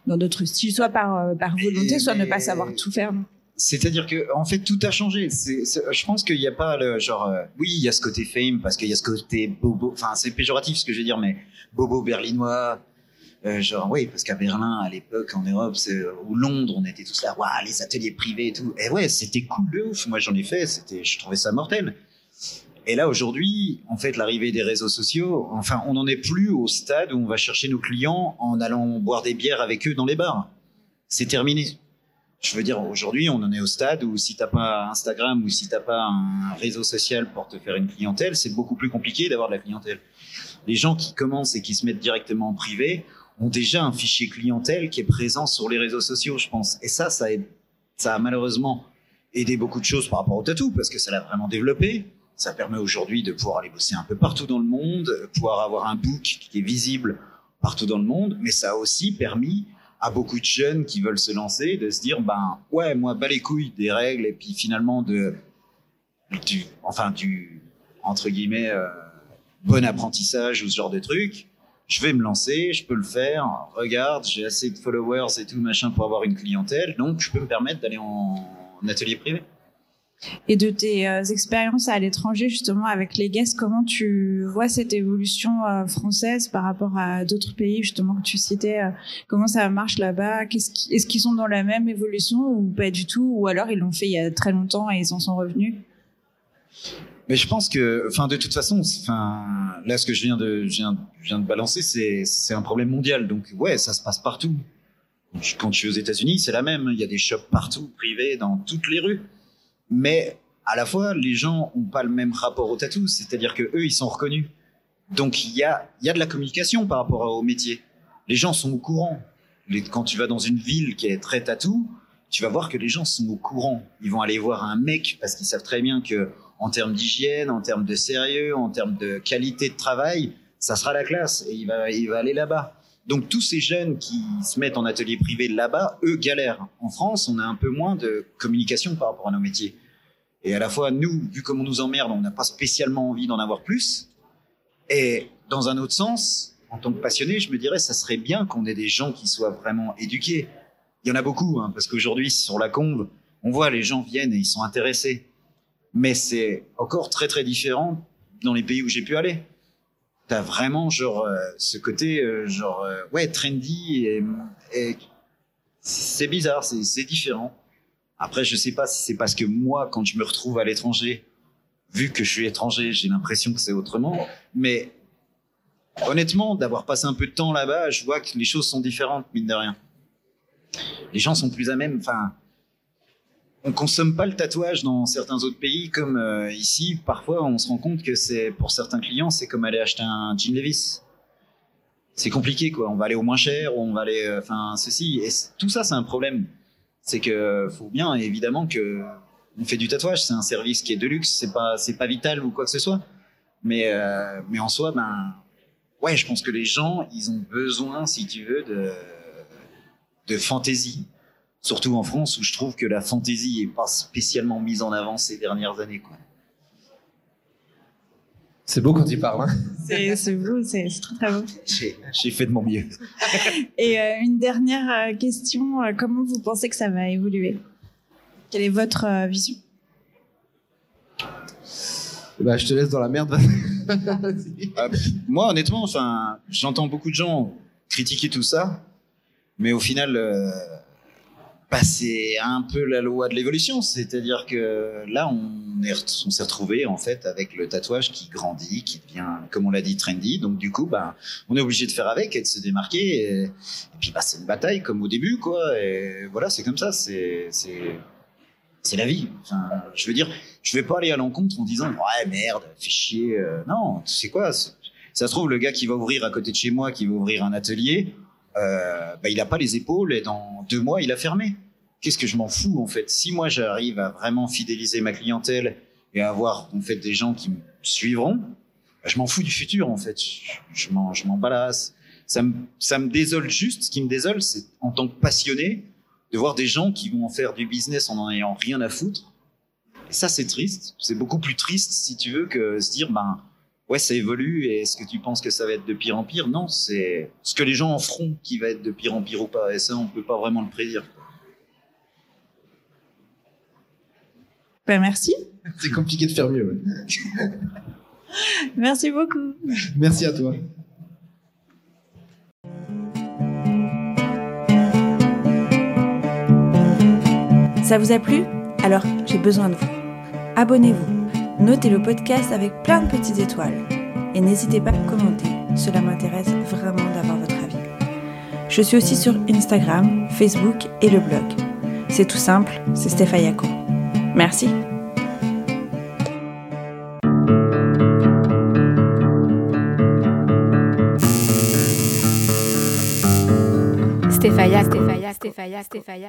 dans 0.07 0.16
d'autres 0.16 0.44
styles, 0.44 0.72
soit 0.72 0.90
par 0.90 1.16
euh, 1.16 1.35
par 1.35 1.57
volonté, 1.57 1.88
Mais- 1.94 1.98
soit 1.98 2.14
ne 2.14 2.24
pas 2.26 2.38
savoir 2.38 2.68
tout 2.76 2.92
faire. 2.92 3.12
C'est-à-dire 3.61 4.07
que 4.07 4.26
en 4.37 4.44
fait 4.44 4.61
tout 4.61 4.78
a 4.83 4.92
changé. 4.92 5.28
Je 5.31 6.07
pense 6.07 6.22
qu'il 6.22 6.38
n'y 6.38 6.46
a 6.46 6.52
pas 6.52 6.76
le 6.76 7.00
genre. 7.00 7.26
euh, 7.26 7.42
oui, 7.59 7.68
il 7.76 7.83
y 7.83 7.88
a 7.88 7.92
ce 7.92 8.00
côté 8.00 8.24
fame 8.24 8.61
parce 8.62 8.76
qu'il 8.76 8.88
y 8.88 8.92
a 8.92 8.96
ce 8.96 9.02
côté 9.02 9.48
bobo. 9.48 9.90
Enfin, 9.92 10.14
c'est 10.14 10.31
péjoratif 10.31 10.76
ce 10.76 10.85
que 10.85 10.92
je 10.92 10.98
veux 10.98 11.04
dire, 11.04 11.18
mais 11.18 11.37
bobo 11.72 12.02
berlinois. 12.02 12.81
euh, 13.46 13.61
genre 13.61 13.90
oui, 13.90 14.07
parce 14.07 14.22
qu'à 14.22 14.37
Berlin 14.37 14.81
à 14.85 14.88
l'époque 14.88 15.33
en 15.35 15.42
Europe, 15.42 15.74
ou 16.28 16.35
Londres, 16.37 16.74
on 16.76 16.85
était 16.85 17.02
tous 17.04 17.20
là, 17.24 17.35
waouh, 17.38 17.48
les 17.66 17.83
ateliers 17.83 18.12
privés 18.12 18.48
et 18.48 18.52
tout. 18.52 18.74
Et 18.78 18.90
ouais, 18.90 19.09
c'était 19.09 19.42
cool 19.42 19.66
de 19.72 19.81
ouf. 19.90 20.07
Moi, 20.07 20.18
j'en 20.20 20.35
ai 20.35 20.44
fait. 20.44 20.64
C'était, 20.66 21.02
je 21.02 21.18
trouvais 21.18 21.37
ça 21.37 21.50
mortel. 21.50 21.94
Et 22.90 22.94
là 22.96 23.07
aujourd'hui, 23.07 23.81
en 23.88 23.98
fait, 23.98 24.16
l'arrivée 24.16 24.51
des 24.51 24.62
réseaux 24.62 24.88
sociaux, 24.88 25.46
enfin, 25.53 25.83
on 25.87 25.92
n'en 25.92 26.07
est 26.07 26.16
plus 26.16 26.48
au 26.48 26.66
stade 26.66 27.12
où 27.12 27.18
on 27.18 27.27
va 27.27 27.37
chercher 27.37 27.68
nos 27.68 27.79
clients 27.79 28.35
en 28.38 28.61
allant 28.62 28.98
boire 28.98 29.20
des 29.22 29.35
bières 29.35 29.61
avec 29.61 29.87
eux 29.87 29.94
dans 29.94 30.07
les 30.07 30.16
bars. 30.16 30.48
C'est 31.07 31.27
terminé. 31.27 31.79
Je 32.40 32.57
veux 32.57 32.62
dire, 32.62 32.81
aujourd'hui, 32.81 33.29
on 33.29 33.42
en 33.42 33.53
est 33.53 33.61
au 33.61 33.66
stade 33.66 34.05
où 34.05 34.16
si 34.16 34.37
t'as 34.37 34.46
pas 34.46 34.88
Instagram 34.88 35.42
ou 35.44 35.48
si 35.51 35.68
t'as 35.68 35.81
pas 35.81 36.01
un 36.03 36.55
réseau 36.55 36.83
social 36.83 37.31
pour 37.33 37.46
te 37.48 37.59
faire 37.59 37.77
une 37.77 37.88
clientèle, 37.88 38.35
c'est 38.37 38.55
beaucoup 38.55 38.74
plus 38.74 38.88
compliqué 38.88 39.29
d'avoir 39.29 39.48
de 39.48 39.55
la 39.55 39.59
clientèle. 39.61 40.01
Les 40.66 40.74
gens 40.77 40.96
qui 40.96 41.12
commencent 41.12 41.57
et 41.57 41.62
qui 41.62 41.74
se 41.74 41.85
mettent 41.85 41.98
directement 41.98 42.48
en 42.48 42.55
privé 42.55 43.05
ont 43.38 43.51
déjà 43.51 43.85
un 43.85 43.92
fichier 43.92 44.29
clientèle 44.31 44.88
qui 44.88 45.01
est 45.01 45.05
présent 45.05 45.46
sur 45.46 45.68
les 45.68 45.79
réseaux 45.79 46.01
sociaux, 46.01 46.38
je 46.38 46.48
pense. 46.48 46.79
Et 46.81 46.88
ça, 46.88 47.11
ça, 47.11 47.31
aide- 47.33 47.46
ça 47.98 48.14
a 48.14 48.18
malheureusement 48.18 48.85
aidé 49.35 49.59
beaucoup 49.59 49.79
de 49.81 49.85
choses 49.85 50.09
par 50.09 50.20
rapport 50.20 50.37
au 50.38 50.42
tatou 50.42 50.70
parce 50.70 50.88
que 50.88 50.98
ça 50.98 51.11
l'a 51.11 51.20
vraiment 51.20 51.48
développé. 51.48 52.07
Ça 52.38 52.55
permet 52.55 52.79
aujourd'hui 52.79 53.24
de 53.24 53.33
pouvoir 53.33 53.59
aller 53.59 53.68
bosser 53.68 53.96
un 53.96 54.05
peu 54.05 54.14
partout 54.14 54.46
dans 54.46 54.61
le 54.61 54.64
monde, 54.64 55.03
de 55.03 55.29
pouvoir 55.35 55.59
avoir 55.61 55.88
un 55.88 55.96
book 55.96 56.22
qui 56.22 56.59
est 56.59 56.62
visible 56.62 57.18
partout 57.61 57.85
dans 57.85 57.98
le 57.98 58.05
monde, 58.05 58.38
mais 58.40 58.53
ça 58.53 58.70
a 58.70 58.74
aussi 58.74 59.11
permis 59.12 59.66
à 60.01 60.12
beaucoup 60.12 60.38
de 60.38 60.44
jeunes 60.44 60.85
qui 60.85 61.01
veulent 61.01 61.18
se 61.18 61.33
lancer 61.33 61.77
de 61.77 61.90
se 61.90 62.01
dire 62.01 62.20
ben 62.20 62.59
ouais 62.70 62.94
moi 62.94 63.14
bas 63.14 63.27
les 63.27 63.40
couilles 63.40 63.72
des 63.77 63.90
règles 63.90 64.27
et 64.27 64.33
puis 64.33 64.55
finalement 64.55 65.03
de 65.03 65.35
du 66.46 66.66
enfin 66.85 67.11
du 67.11 67.61
entre 68.05 68.29
guillemets 68.29 68.70
euh, 68.70 68.87
bon 69.64 69.85
apprentissage 69.85 70.62
ou 70.62 70.68
ce 70.68 70.77
genre 70.77 70.90
de 70.90 71.01
truc 71.01 71.48
je 71.88 72.01
vais 72.01 72.12
me 72.12 72.22
lancer 72.22 72.72
je 72.72 72.87
peux 72.87 72.94
le 72.94 73.03
faire 73.03 73.44
regarde 73.74 74.24
j'ai 74.24 74.46
assez 74.46 74.70
de 74.70 74.79
followers 74.79 75.40
et 75.40 75.46
tout 75.46 75.61
machin 75.61 75.90
pour 75.90 76.05
avoir 76.05 76.22
une 76.22 76.37
clientèle 76.37 76.94
donc 76.96 77.20
je 77.20 77.33
peux 77.33 77.40
me 77.40 77.48
permettre 77.48 77.81
d'aller 77.81 77.98
en 77.98 78.37
atelier 78.88 79.16
privé 79.16 79.42
Et 80.48 80.57
de 80.57 80.70
tes 80.70 81.07
euh, 81.09 81.22
expériences 81.22 81.88
à 81.88 81.96
l'étranger, 81.98 82.48
justement, 82.48 82.87
avec 82.87 83.16
les 83.16 83.31
guests, 83.31 83.57
comment 83.57 83.85
tu 83.85 84.44
vois 84.46 84.68
cette 84.68 84.92
évolution 84.92 85.50
euh, 85.64 85.87
française 85.87 86.48
par 86.48 86.64
rapport 86.64 86.96
à 86.98 87.24
d'autres 87.24 87.54
pays, 87.54 87.83
justement, 87.85 88.16
que 88.16 88.22
tu 88.22 88.37
citais 88.37 88.81
euh, 88.81 88.90
Comment 89.28 89.46
ça 89.46 89.68
marche 89.70 89.98
là-bas? 89.98 90.44
Est-ce 90.44 91.07
qu'ils 91.07 91.20
sont 91.20 91.35
dans 91.35 91.46
la 91.46 91.62
même 91.62 91.88
évolution 91.88 92.38
ou 92.40 92.68
pas 92.76 92.90
du 92.90 93.07
tout? 93.07 93.33
Ou 93.37 93.46
alors 93.46 93.70
ils 93.70 93.78
l'ont 93.78 93.92
fait 93.92 94.07
il 94.07 94.12
y 94.12 94.18
a 94.18 94.31
très 94.33 94.50
longtemps 94.50 94.90
et 94.90 94.98
ils 94.98 95.14
en 95.14 95.20
sont 95.20 95.37
revenus? 95.37 95.74
Mais 97.28 97.37
je 97.37 97.46
pense 97.46 97.68
que, 97.68 98.07
enfin, 98.09 98.26
de 98.26 98.37
toute 98.37 98.54
façon, 98.54 98.83
là, 99.87 99.98
ce 99.98 100.07
que 100.07 100.14
je 100.14 100.22
viens 100.24 100.37
de, 100.37 100.66
balancer, 101.46 101.83
c'est, 101.83 102.24
c'est 102.24 102.54
un 102.54 102.62
problème 102.62 102.88
mondial. 102.88 103.28
Donc, 103.28 103.52
ouais, 103.57 103.78
ça 103.78 103.92
se 103.92 104.02
passe 104.02 104.18
partout. 104.18 104.54
Quand 105.33 105.42
je- 105.42 105.57
Quand 105.57 105.70
je 105.72 105.78
suis 105.78 105.88
aux 105.88 105.92
États-Unis, 105.92 106.38
c'est 106.38 106.52
la 106.52 106.62
même. 106.62 106.88
Il 106.92 106.98
y 106.98 107.04
a 107.04 107.07
des 107.07 107.18
shops 107.18 107.46
partout, 107.50 107.90
privés, 107.98 108.37
dans 108.37 108.57
toutes 108.66 108.88
les 108.88 108.98
rues. 108.98 109.20
Mais 109.90 110.38
à 110.64 110.77
la 110.77 110.85
fois, 110.85 111.14
les 111.14 111.35
gens 111.35 111.72
ont 111.74 111.85
pas 111.85 112.03
le 112.03 112.11
même 112.11 112.33
rapport 112.33 112.70
au 112.70 112.77
tatou, 112.77 113.07
c'est-à-dire 113.07 113.55
que 113.55 113.62
eux, 113.62 113.85
ils 113.85 113.92
sont 113.92 114.09
reconnus. 114.09 114.46
Donc 115.11 115.44
il 115.44 115.55
y 115.57 115.62
a, 115.62 115.88
y 116.03 116.11
a 116.11 116.12
de 116.12 116.18
la 116.18 116.27
communication 116.27 116.87
par 116.87 116.98
rapport 116.98 117.20
au 117.20 117.42
métier. 117.42 117.83
Les 118.29 118.37
gens 118.37 118.53
sont 118.53 118.72
au 118.72 118.79
courant. 118.79 119.22
Quand 119.90 120.05
tu 120.05 120.18
vas 120.18 120.27
dans 120.27 120.38
une 120.38 120.59
ville 120.59 120.96
qui 120.96 121.07
est 121.07 121.22
très 121.22 121.42
tatou, 121.42 121.90
tu 122.31 122.42
vas 122.42 122.48
voir 122.48 122.68
que 122.68 122.77
les 122.77 122.88
gens 122.88 123.05
sont 123.05 123.29
au 123.29 123.37
courant. 123.37 123.83
Ils 124.03 124.11
vont 124.11 124.20
aller 124.20 124.38
voir 124.38 124.64
un 124.64 124.77
mec 124.77 125.18
parce 125.20 125.35
qu'ils 125.35 125.46
savent 125.46 125.62
très 125.62 125.81
bien 125.81 126.03
que 126.03 126.31
en 126.59 126.70
termes 126.70 126.92
d'hygiène, 126.92 127.51
en 127.51 127.62
termes 127.62 127.85
de 127.85 127.94
sérieux, 127.94 128.57
en 128.57 128.68
termes 128.68 128.96
de 128.96 129.18
qualité 129.18 129.70
de 129.70 129.77
travail, 129.77 130.33
ça 130.59 130.77
sera 130.77 130.92
la 130.92 131.05
classe 131.05 131.46
et 131.48 131.55
il 131.55 131.66
va, 131.66 131.90
il 131.90 132.09
va 132.09 132.18
aller 132.18 132.35
là-bas. 132.35 132.77
Donc 133.09 133.31
tous 133.31 133.40
ces 133.40 133.59
jeunes 133.59 133.99
qui 133.99 134.21
se 134.44 134.61
mettent 134.61 134.77
en 134.77 134.85
atelier 134.85 135.16
privé 135.16 135.49
là-bas, 135.49 135.99
eux 136.05 136.16
galèrent. 136.16 136.68
En 136.79 136.90
France, 136.90 137.29
on 137.29 137.38
a 137.38 137.44
un 137.44 137.55
peu 137.55 137.71
moins 137.71 137.97
de 137.97 138.27
communication 138.37 138.97
par 138.97 139.09
rapport 139.09 139.29
à 139.29 139.31
nos 139.33 139.40
métiers. 139.40 139.75
Et 140.44 140.55
à 140.55 140.59
la 140.59 140.68
fois, 140.68 140.90
nous, 140.90 141.23
vu 141.33 141.42
comme 141.42 141.61
on 141.61 141.64
nous 141.64 141.81
emmerde, 141.81 142.12
on 142.12 142.21
n'a 142.21 142.31
pas 142.31 142.44
spécialement 142.44 143.11
envie 143.11 143.27
d'en 143.27 143.38
avoir 143.38 143.62
plus. 143.62 144.11
Et 144.90 145.31
dans 145.49 145.71
un 145.71 145.79
autre 145.79 145.94
sens, 145.94 146.59
en 146.71 146.77
tant 146.77 146.92
que 146.92 146.99
passionné, 146.99 147.40
je 147.40 147.51
me 147.51 147.57
dirais, 147.57 147.79
ça 147.79 147.94
serait 147.94 148.18
bien 148.18 148.44
qu'on 148.44 148.66
ait 148.66 148.75
des 148.75 148.88
gens 148.88 149.11
qui 149.12 149.27
soient 149.27 149.51
vraiment 149.51 149.97
éduqués. 149.97 150.47
Il 151.03 151.09
y 151.09 151.12
en 151.12 151.14
a 151.14 151.23
beaucoup, 151.23 151.61
hein, 151.61 151.71
parce 151.73 151.87
qu'aujourd'hui, 151.87 152.31
sur 152.31 152.59
la 152.59 152.68
combe, 152.68 153.09
on 153.42 153.51
voit 153.51 153.71
les 153.71 153.83
gens 153.83 154.03
viennent 154.03 154.35
et 154.35 154.38
ils 154.38 154.44
sont 154.44 154.62
intéressés. 154.62 155.27
Mais 155.94 156.12
c'est 156.12 156.66
encore 156.77 157.09
très 157.09 157.27
très 157.27 157.42
différent 157.42 158.07
dans 158.44 158.53
les 158.53 158.62
pays 158.62 158.83
où 158.83 158.88
j'ai 158.88 159.03
pu 159.03 159.16
aller. 159.16 159.42
T'as 160.28 160.42
vraiment 160.42 160.90
genre 160.90 161.24
euh, 161.24 161.36
ce 161.56 161.78
côté 161.78 162.22
euh, 162.22 162.46
genre 162.46 162.84
euh, 162.84 163.02
ouais 163.12 163.28
trendy 163.28 164.06
et, 164.06 164.22
et 164.74 164.98
c'est 165.80 166.26
bizarre, 166.26 166.64
c'est 166.64 167.04
différent. 167.04 167.56
Après, 168.18 168.44
je 168.44 168.56
sais 168.56 168.72
pas 168.72 168.86
si 168.86 169.02
c'est 169.02 169.16
parce 169.16 169.34
que 169.34 169.44
moi, 169.44 169.88
quand 169.90 170.04
je 170.04 170.18
me 170.18 170.24
retrouve 170.24 170.58
à 170.58 170.64
l'étranger, 170.64 171.24
vu 171.92 172.10
que 172.10 172.24
je 172.24 172.30
suis 172.30 172.46
étranger, 172.46 172.92
j'ai 172.92 173.08
l'impression 173.08 173.52
que 173.52 173.60
c'est 173.60 173.72
autrement. 173.72 174.26
Mais 174.54 174.92
honnêtement, 176.06 176.54
d'avoir 176.56 176.84
passé 176.84 177.06
un 177.06 177.14
peu 177.14 177.26
de 177.26 177.32
temps 177.32 177.52
là-bas, 177.52 177.90
je 177.90 178.04
vois 178.04 178.20
que 178.20 178.36
les 178.36 178.44
choses 178.44 178.68
sont 178.68 178.80
différentes, 178.80 179.24
mine 179.32 179.46
de 179.46 179.54
rien. 179.54 179.76
Les 181.12 181.20
gens 181.20 181.34
sont 181.34 181.48
plus 181.48 181.70
à 181.70 181.76
même. 181.76 181.98
Enfin, 182.00 182.34
on 183.68 183.72
consomme 183.72 184.16
pas 184.16 184.26
le 184.26 184.35
tatouage 184.35 184.83
dans 184.83 185.04
certains 185.04 185.37
autres 185.44 185.59
pays 185.59 185.90
comme 185.90 186.16
euh, 186.16 186.50
ici. 186.52 186.98
Parfois, 187.04 187.44
on 187.44 187.59
se 187.59 187.68
rend 187.68 187.78
compte 187.78 188.02
que 188.02 188.14
c'est 188.14 188.50
pour 188.50 188.70
certains 188.70 189.00
clients, 189.00 189.31
c'est 189.31 189.46
comme 189.46 189.64
aller 189.64 189.78
acheter 189.78 190.02
un 190.02 190.35
jean 190.37 190.54
Levis. 190.54 191.02
C'est 192.14 192.31
compliqué, 192.31 192.70
quoi. 192.72 192.90
On 192.90 192.96
va 192.96 193.04
aller 193.04 193.14
au 193.14 193.22
moins 193.22 193.37
cher, 193.37 193.76
on 193.76 193.92
va 193.92 194.00
aller, 194.00 194.24
euh, 194.24 194.40
enfin, 194.40 194.74
ceci. 194.76 195.20
Et 195.22 195.28
tout 195.59 195.68
ça, 195.68 195.85
c'est 195.85 195.94
un 195.94 196.02
problème. 196.02 196.46
C'est 197.02 197.20
que 197.20 197.68
faut 197.70 197.90
bien, 197.90 198.14
évidemment, 198.14 198.66
que 198.66 199.02
on 199.61 199.64
fait 199.64 199.76
du 199.76 199.87
tatouage. 199.87 200.24
C'est 200.24 200.35
un 200.35 200.42
service 200.42 200.83
qui 200.83 200.94
est 200.94 200.96
de 200.96 201.07
luxe. 201.07 201.28
C'est 201.28 201.52
pas, 201.52 201.76
c'est 201.76 201.96
pas 201.96 202.07
vital 202.07 202.42
ou 202.42 202.50
quoi 202.50 202.64
que 202.64 202.70
ce 202.70 202.78
soit. 202.78 203.00
Mais, 203.62 203.92
euh, 203.92 204.40
mais 204.48 204.61
en 204.61 204.68
soi, 204.68 204.92
ben, 204.92 205.35
ouais, 206.02 206.16
je 206.16 206.26
pense 206.26 206.42
que 206.42 206.50
les 206.50 206.64
gens, 206.64 207.09
ils 207.12 207.31
ont 207.31 207.44
besoin, 207.50 208.07
si 208.07 208.26
tu 208.26 208.44
veux, 208.44 208.62
de, 208.64 208.90
de 210.26 210.38
fantaisie. 210.38 211.07
Surtout 211.68 211.94
en 211.96 212.02
France, 212.02 212.38
où 212.38 212.42
je 212.42 212.54
trouve 212.54 212.74
que 212.76 212.87
la 212.87 213.02
fantaisie 213.02 213.61
est 213.61 213.66
pas 213.66 213.87
spécialement 213.87 214.59
mise 214.59 214.81
en 214.81 214.90
avant 214.90 215.18
ces 215.18 215.37
dernières 215.37 215.78
années, 215.81 215.98
quoi. 215.98 216.16
C'est 218.64 218.81
beau 218.81 218.94
quand 218.94 219.04
il 219.04 219.20
parle. 219.20 219.42
Hein. 219.42 219.54
C'est 219.87 220.16
c'est 220.16 220.35
beau, 220.35 220.62
c'est 220.62 220.88
c'est 220.88 221.02
très 221.02 221.14
très 221.16 221.31
beau. 221.31 221.44
J'ai 221.66 221.98
j'ai 222.11 222.31
fait 222.31 222.46
de 222.46 222.52
mon 222.52 222.62
mieux. 222.62 222.87
Et 223.76 224.00
euh, 224.00 224.14
une 224.22 224.38
dernière 224.38 225.11
euh, 225.11 225.14
question, 225.14 225.83
euh, 225.83 225.92
comment 225.94 226.24
vous 226.24 226.40
pensez 226.40 226.70
que 226.70 226.76
ça 226.76 226.88
va 226.88 227.07
évoluer? 227.11 227.59
Quelle 228.50 228.62
est 228.62 228.70
votre 228.70 229.04
euh, 229.04 229.26
vision? 229.26 229.57
Bah, 232.40 232.57
je 232.57 232.66
te 232.66 232.72
laisse 232.72 232.88
dans 232.88 233.00
la 233.00 233.11
merde. 233.11 233.38
Euh, 233.88 234.88
moi, 235.28 235.48
honnêtement, 235.48 235.83
enfin, 235.83 236.38
j'entends 236.50 236.88
beaucoup 236.88 237.09
de 237.09 237.14
gens 237.14 237.54
critiquer 237.88 238.28
tout 238.28 238.42
ça, 238.42 238.85
mais 239.59 239.72
au 239.72 239.81
final, 239.81 240.14
euh, 240.14 240.50
bah, 241.70 241.83
c'est 241.83 242.38
un 242.42 242.62
peu 242.62 242.85
la 242.85 243.00
loi 243.02 243.28
de 243.28 243.35
l'évolution. 243.35 243.83
C'est-à-dire 243.83 244.46
que 244.46 245.04
là, 245.09 245.28
on 245.28 245.83
est- 245.83 246.24
on 246.26 246.31
s'est 246.31 246.42
retrouvé 246.42 246.87
en 246.87 246.96
fait 246.96 247.26
avec 247.26 247.54
le 247.57 247.68
tatouage 247.68 248.11
qui 248.11 248.28
grandit, 248.31 248.83
qui 248.85 249.00
devient, 249.07 249.26
comme 249.50 249.66
on 249.66 249.70
l'a 249.70 249.83
dit, 249.83 249.96
trendy. 249.96 250.38
Donc 250.38 250.57
du 250.59 250.70
coup, 250.70 250.87
bah, 250.87 251.14
on 251.48 251.57
est 251.57 251.61
obligé 251.61 251.87
de 251.87 251.92
faire 251.92 252.09
avec 252.09 252.35
et 252.37 252.40
de 252.40 252.46
se 252.46 252.61
démarquer. 252.61 252.98
Et, 252.98 253.42
et 253.44 253.50
puis, 254.00 254.11
bah, 254.12 254.20
c'est 254.22 254.38
une 254.38 254.46
bataille 254.46 254.83
comme 254.83 255.02
au 255.02 255.09
début, 255.09 255.38
quoi. 255.38 255.78
Et 255.78 256.26
voilà, 256.33 256.48
c'est 256.50 256.62
comme 256.62 256.78
ça. 256.78 256.90
C'est, 256.92 257.48
c'est, 257.50 257.98
c'est 258.83 258.96
la 258.96 259.07
vie. 259.07 259.28
Enfin, 259.42 259.68
je 259.94 260.07
veux 260.07 260.14
dire, 260.14 260.28
je 260.62 260.74
vais 260.76 260.83
pas 260.83 260.98
aller 260.98 261.11
à 261.12 261.16
l'encontre 261.18 261.61
en 261.61 261.64
disant 261.64 261.88
ouais 261.90 262.26
merde, 262.31 262.62
fais 262.78 262.88
chier. 262.90 263.38
Euh, 263.38 263.62
non, 263.68 264.00
tu 264.07 264.12
sais 264.14 264.31
quoi 264.31 264.52
Ça 264.52 264.72
se 265.14 265.24
trouve 265.26 265.50
le 265.50 265.59
gars 265.59 265.72
qui 265.72 265.87
va 265.87 265.94
ouvrir 265.96 266.24
à 266.24 266.31
côté 266.31 266.50
de 266.50 266.57
chez 266.57 266.70
moi, 266.70 266.92
qui 266.92 267.04
va 267.07 267.12
ouvrir 267.12 267.44
un 267.44 267.52
atelier, 267.52 268.14
euh, 268.56 269.16
bah, 269.16 269.28
il 269.28 269.40
a 269.40 269.46
pas 269.46 269.58
les 269.58 269.76
épaules 269.76 270.12
et 270.12 270.20
dans 270.20 270.64
deux 270.68 270.80
mois 270.80 271.02
il 271.02 271.12
a 271.12 271.16
fermé. 271.16 271.56
Qu'est-ce 272.00 272.18
que 272.18 272.26
je 272.26 272.37
m'en 272.37 272.48
fous 272.48 272.80
en 272.80 272.87
fait? 272.87 273.11
Si 273.11 273.32
moi 273.32 273.48
j'arrive 273.48 273.98
à 273.98 274.11
vraiment 274.11 274.48
fidéliser 274.48 275.00
ma 275.00 275.12
clientèle 275.12 275.76
et 276.14 276.20
à 276.20 276.30
avoir 276.30 276.70
en 276.74 276.80
fait 276.80 276.96
des 276.96 277.14
gens 277.14 277.34
qui 277.34 277.50
me 277.50 277.56
suivront, 277.82 278.37
bah, 278.37 279.08
je 279.08 279.18
m'en 279.18 279.26
fous 279.26 279.42
du 279.42 279.50
futur 279.50 279.90
en 279.90 279.96
fait. 279.96 280.16
Je, 280.72 280.90
m'en 280.90 281.12
je 281.14 281.26
m'en 281.26 281.37
balasse. 281.37 281.94
Ça 282.26 282.42
me 282.42 282.54
ça 282.78 282.98
me 282.98 283.08
désole 283.08 283.50
juste. 283.50 283.84
Ce 283.84 283.90
qui 283.90 284.02
me 284.02 284.08
désole, 284.08 284.42
c'est 284.42 284.64
en 284.80 284.90
tant 284.90 285.08
que 285.08 285.14
passionné 285.14 285.84
de 286.32 286.38
voir 286.38 286.54
des 286.54 286.66
gens 286.66 286.92
qui 286.92 287.08
vont 287.08 287.24
en 287.24 287.30
faire 287.30 287.54
du 287.54 287.66
business 287.66 288.11
en 288.11 288.16
n'en 288.16 288.30
ayant 288.30 288.54
rien 288.54 288.80
à 288.80 288.88
foutre. 288.88 289.32
Et 290.11 290.12
ça, 290.12 290.28
c'est 290.28 290.46
triste. 290.46 290.94
C'est 290.98 291.14
beaucoup 291.14 291.38
plus 291.38 291.54
triste, 291.54 291.92
si 291.92 292.16
tu 292.16 292.30
veux, 292.32 292.46
que 292.46 292.80
se 292.80 292.90
dire, 292.92 293.11
ben, 293.11 293.40
ouais, 293.88 293.98
ça 293.98 294.14
évolue, 294.14 294.66
et 294.66 294.83
est-ce 294.83 294.96
que 294.96 295.05
tu 295.09 295.18
penses 295.18 295.40
que 295.40 295.51
ça 295.51 295.66
va 295.66 295.72
être 295.72 295.87
de 295.87 295.94
pire 295.94 296.16
en 296.16 296.24
pire? 296.24 296.48
Non, 296.48 296.68
c'est 296.68 297.31
ce 297.42 297.55
que 297.55 297.62
les 297.62 297.74
gens 297.74 297.90
en 297.90 297.98
feront 297.98 298.37
qui 298.42 298.59
va 298.59 298.68
être 298.68 298.83
de 298.83 298.90
pire 298.90 299.14
en 299.14 299.22
pire 299.22 299.42
ou 299.42 299.46
pas. 299.46 299.74
Et 299.74 299.79
ça, 299.79 299.96
on 299.96 300.07
peut 300.07 300.22
pas 300.22 300.38
vraiment 300.38 300.62
le 300.62 300.68
prédire. 300.68 301.05
Ben, 304.87 305.01
Merci. 305.01 305.35
C'est 305.79 305.90
compliqué 305.90 306.27
de 306.27 306.33
faire 306.33 306.48
mieux. 306.48 306.81
ouais. 306.85 307.51
Merci 308.77 309.11
beaucoup. 309.11 309.55
Merci 309.96 310.24
à 310.27 310.33
toi. 310.33 310.55
Ça 317.83 317.98
vous 317.98 318.12
a 318.12 318.18
plu? 318.18 318.44
Alors 318.83 319.03
j'ai 319.27 319.38
besoin 319.38 319.70
de 319.70 319.74
vous. 319.74 319.87
Abonnez-vous, 320.57 321.17
notez 321.59 321.90
le 321.90 322.01
podcast 322.01 322.53
avec 322.53 322.83
plein 322.83 323.03
de 323.03 323.11
petites 323.11 323.38
étoiles 323.38 323.79
et 324.35 324.40
n'hésitez 324.40 324.81
pas 324.81 324.90
à 324.90 325.11
commenter, 325.11 325.49
cela 325.75 326.01
m'intéresse 326.01 326.49
vraiment 326.71 327.11
d'avoir 327.14 327.37
votre 327.38 327.55
avis. 327.55 327.77
Je 328.68 328.83
suis 328.83 328.97
aussi 328.97 329.16
sur 329.16 329.35
Instagram, 329.51 330.29
Facebook 330.31 330.87
et 331.03 331.11
le 331.11 331.21
blog. 331.21 331.44
C'est 332.09 332.27
tout 332.27 332.38
simple, 332.38 332.73
c'est 332.94 333.09
Stéphayako. 333.09 333.66
Merci. 334.35 334.68
Stéphaya, 344.31 344.85
Stéphaya, 344.85 345.33
Stéphaya, 345.33 345.83
Stéphaya. 345.83 346.27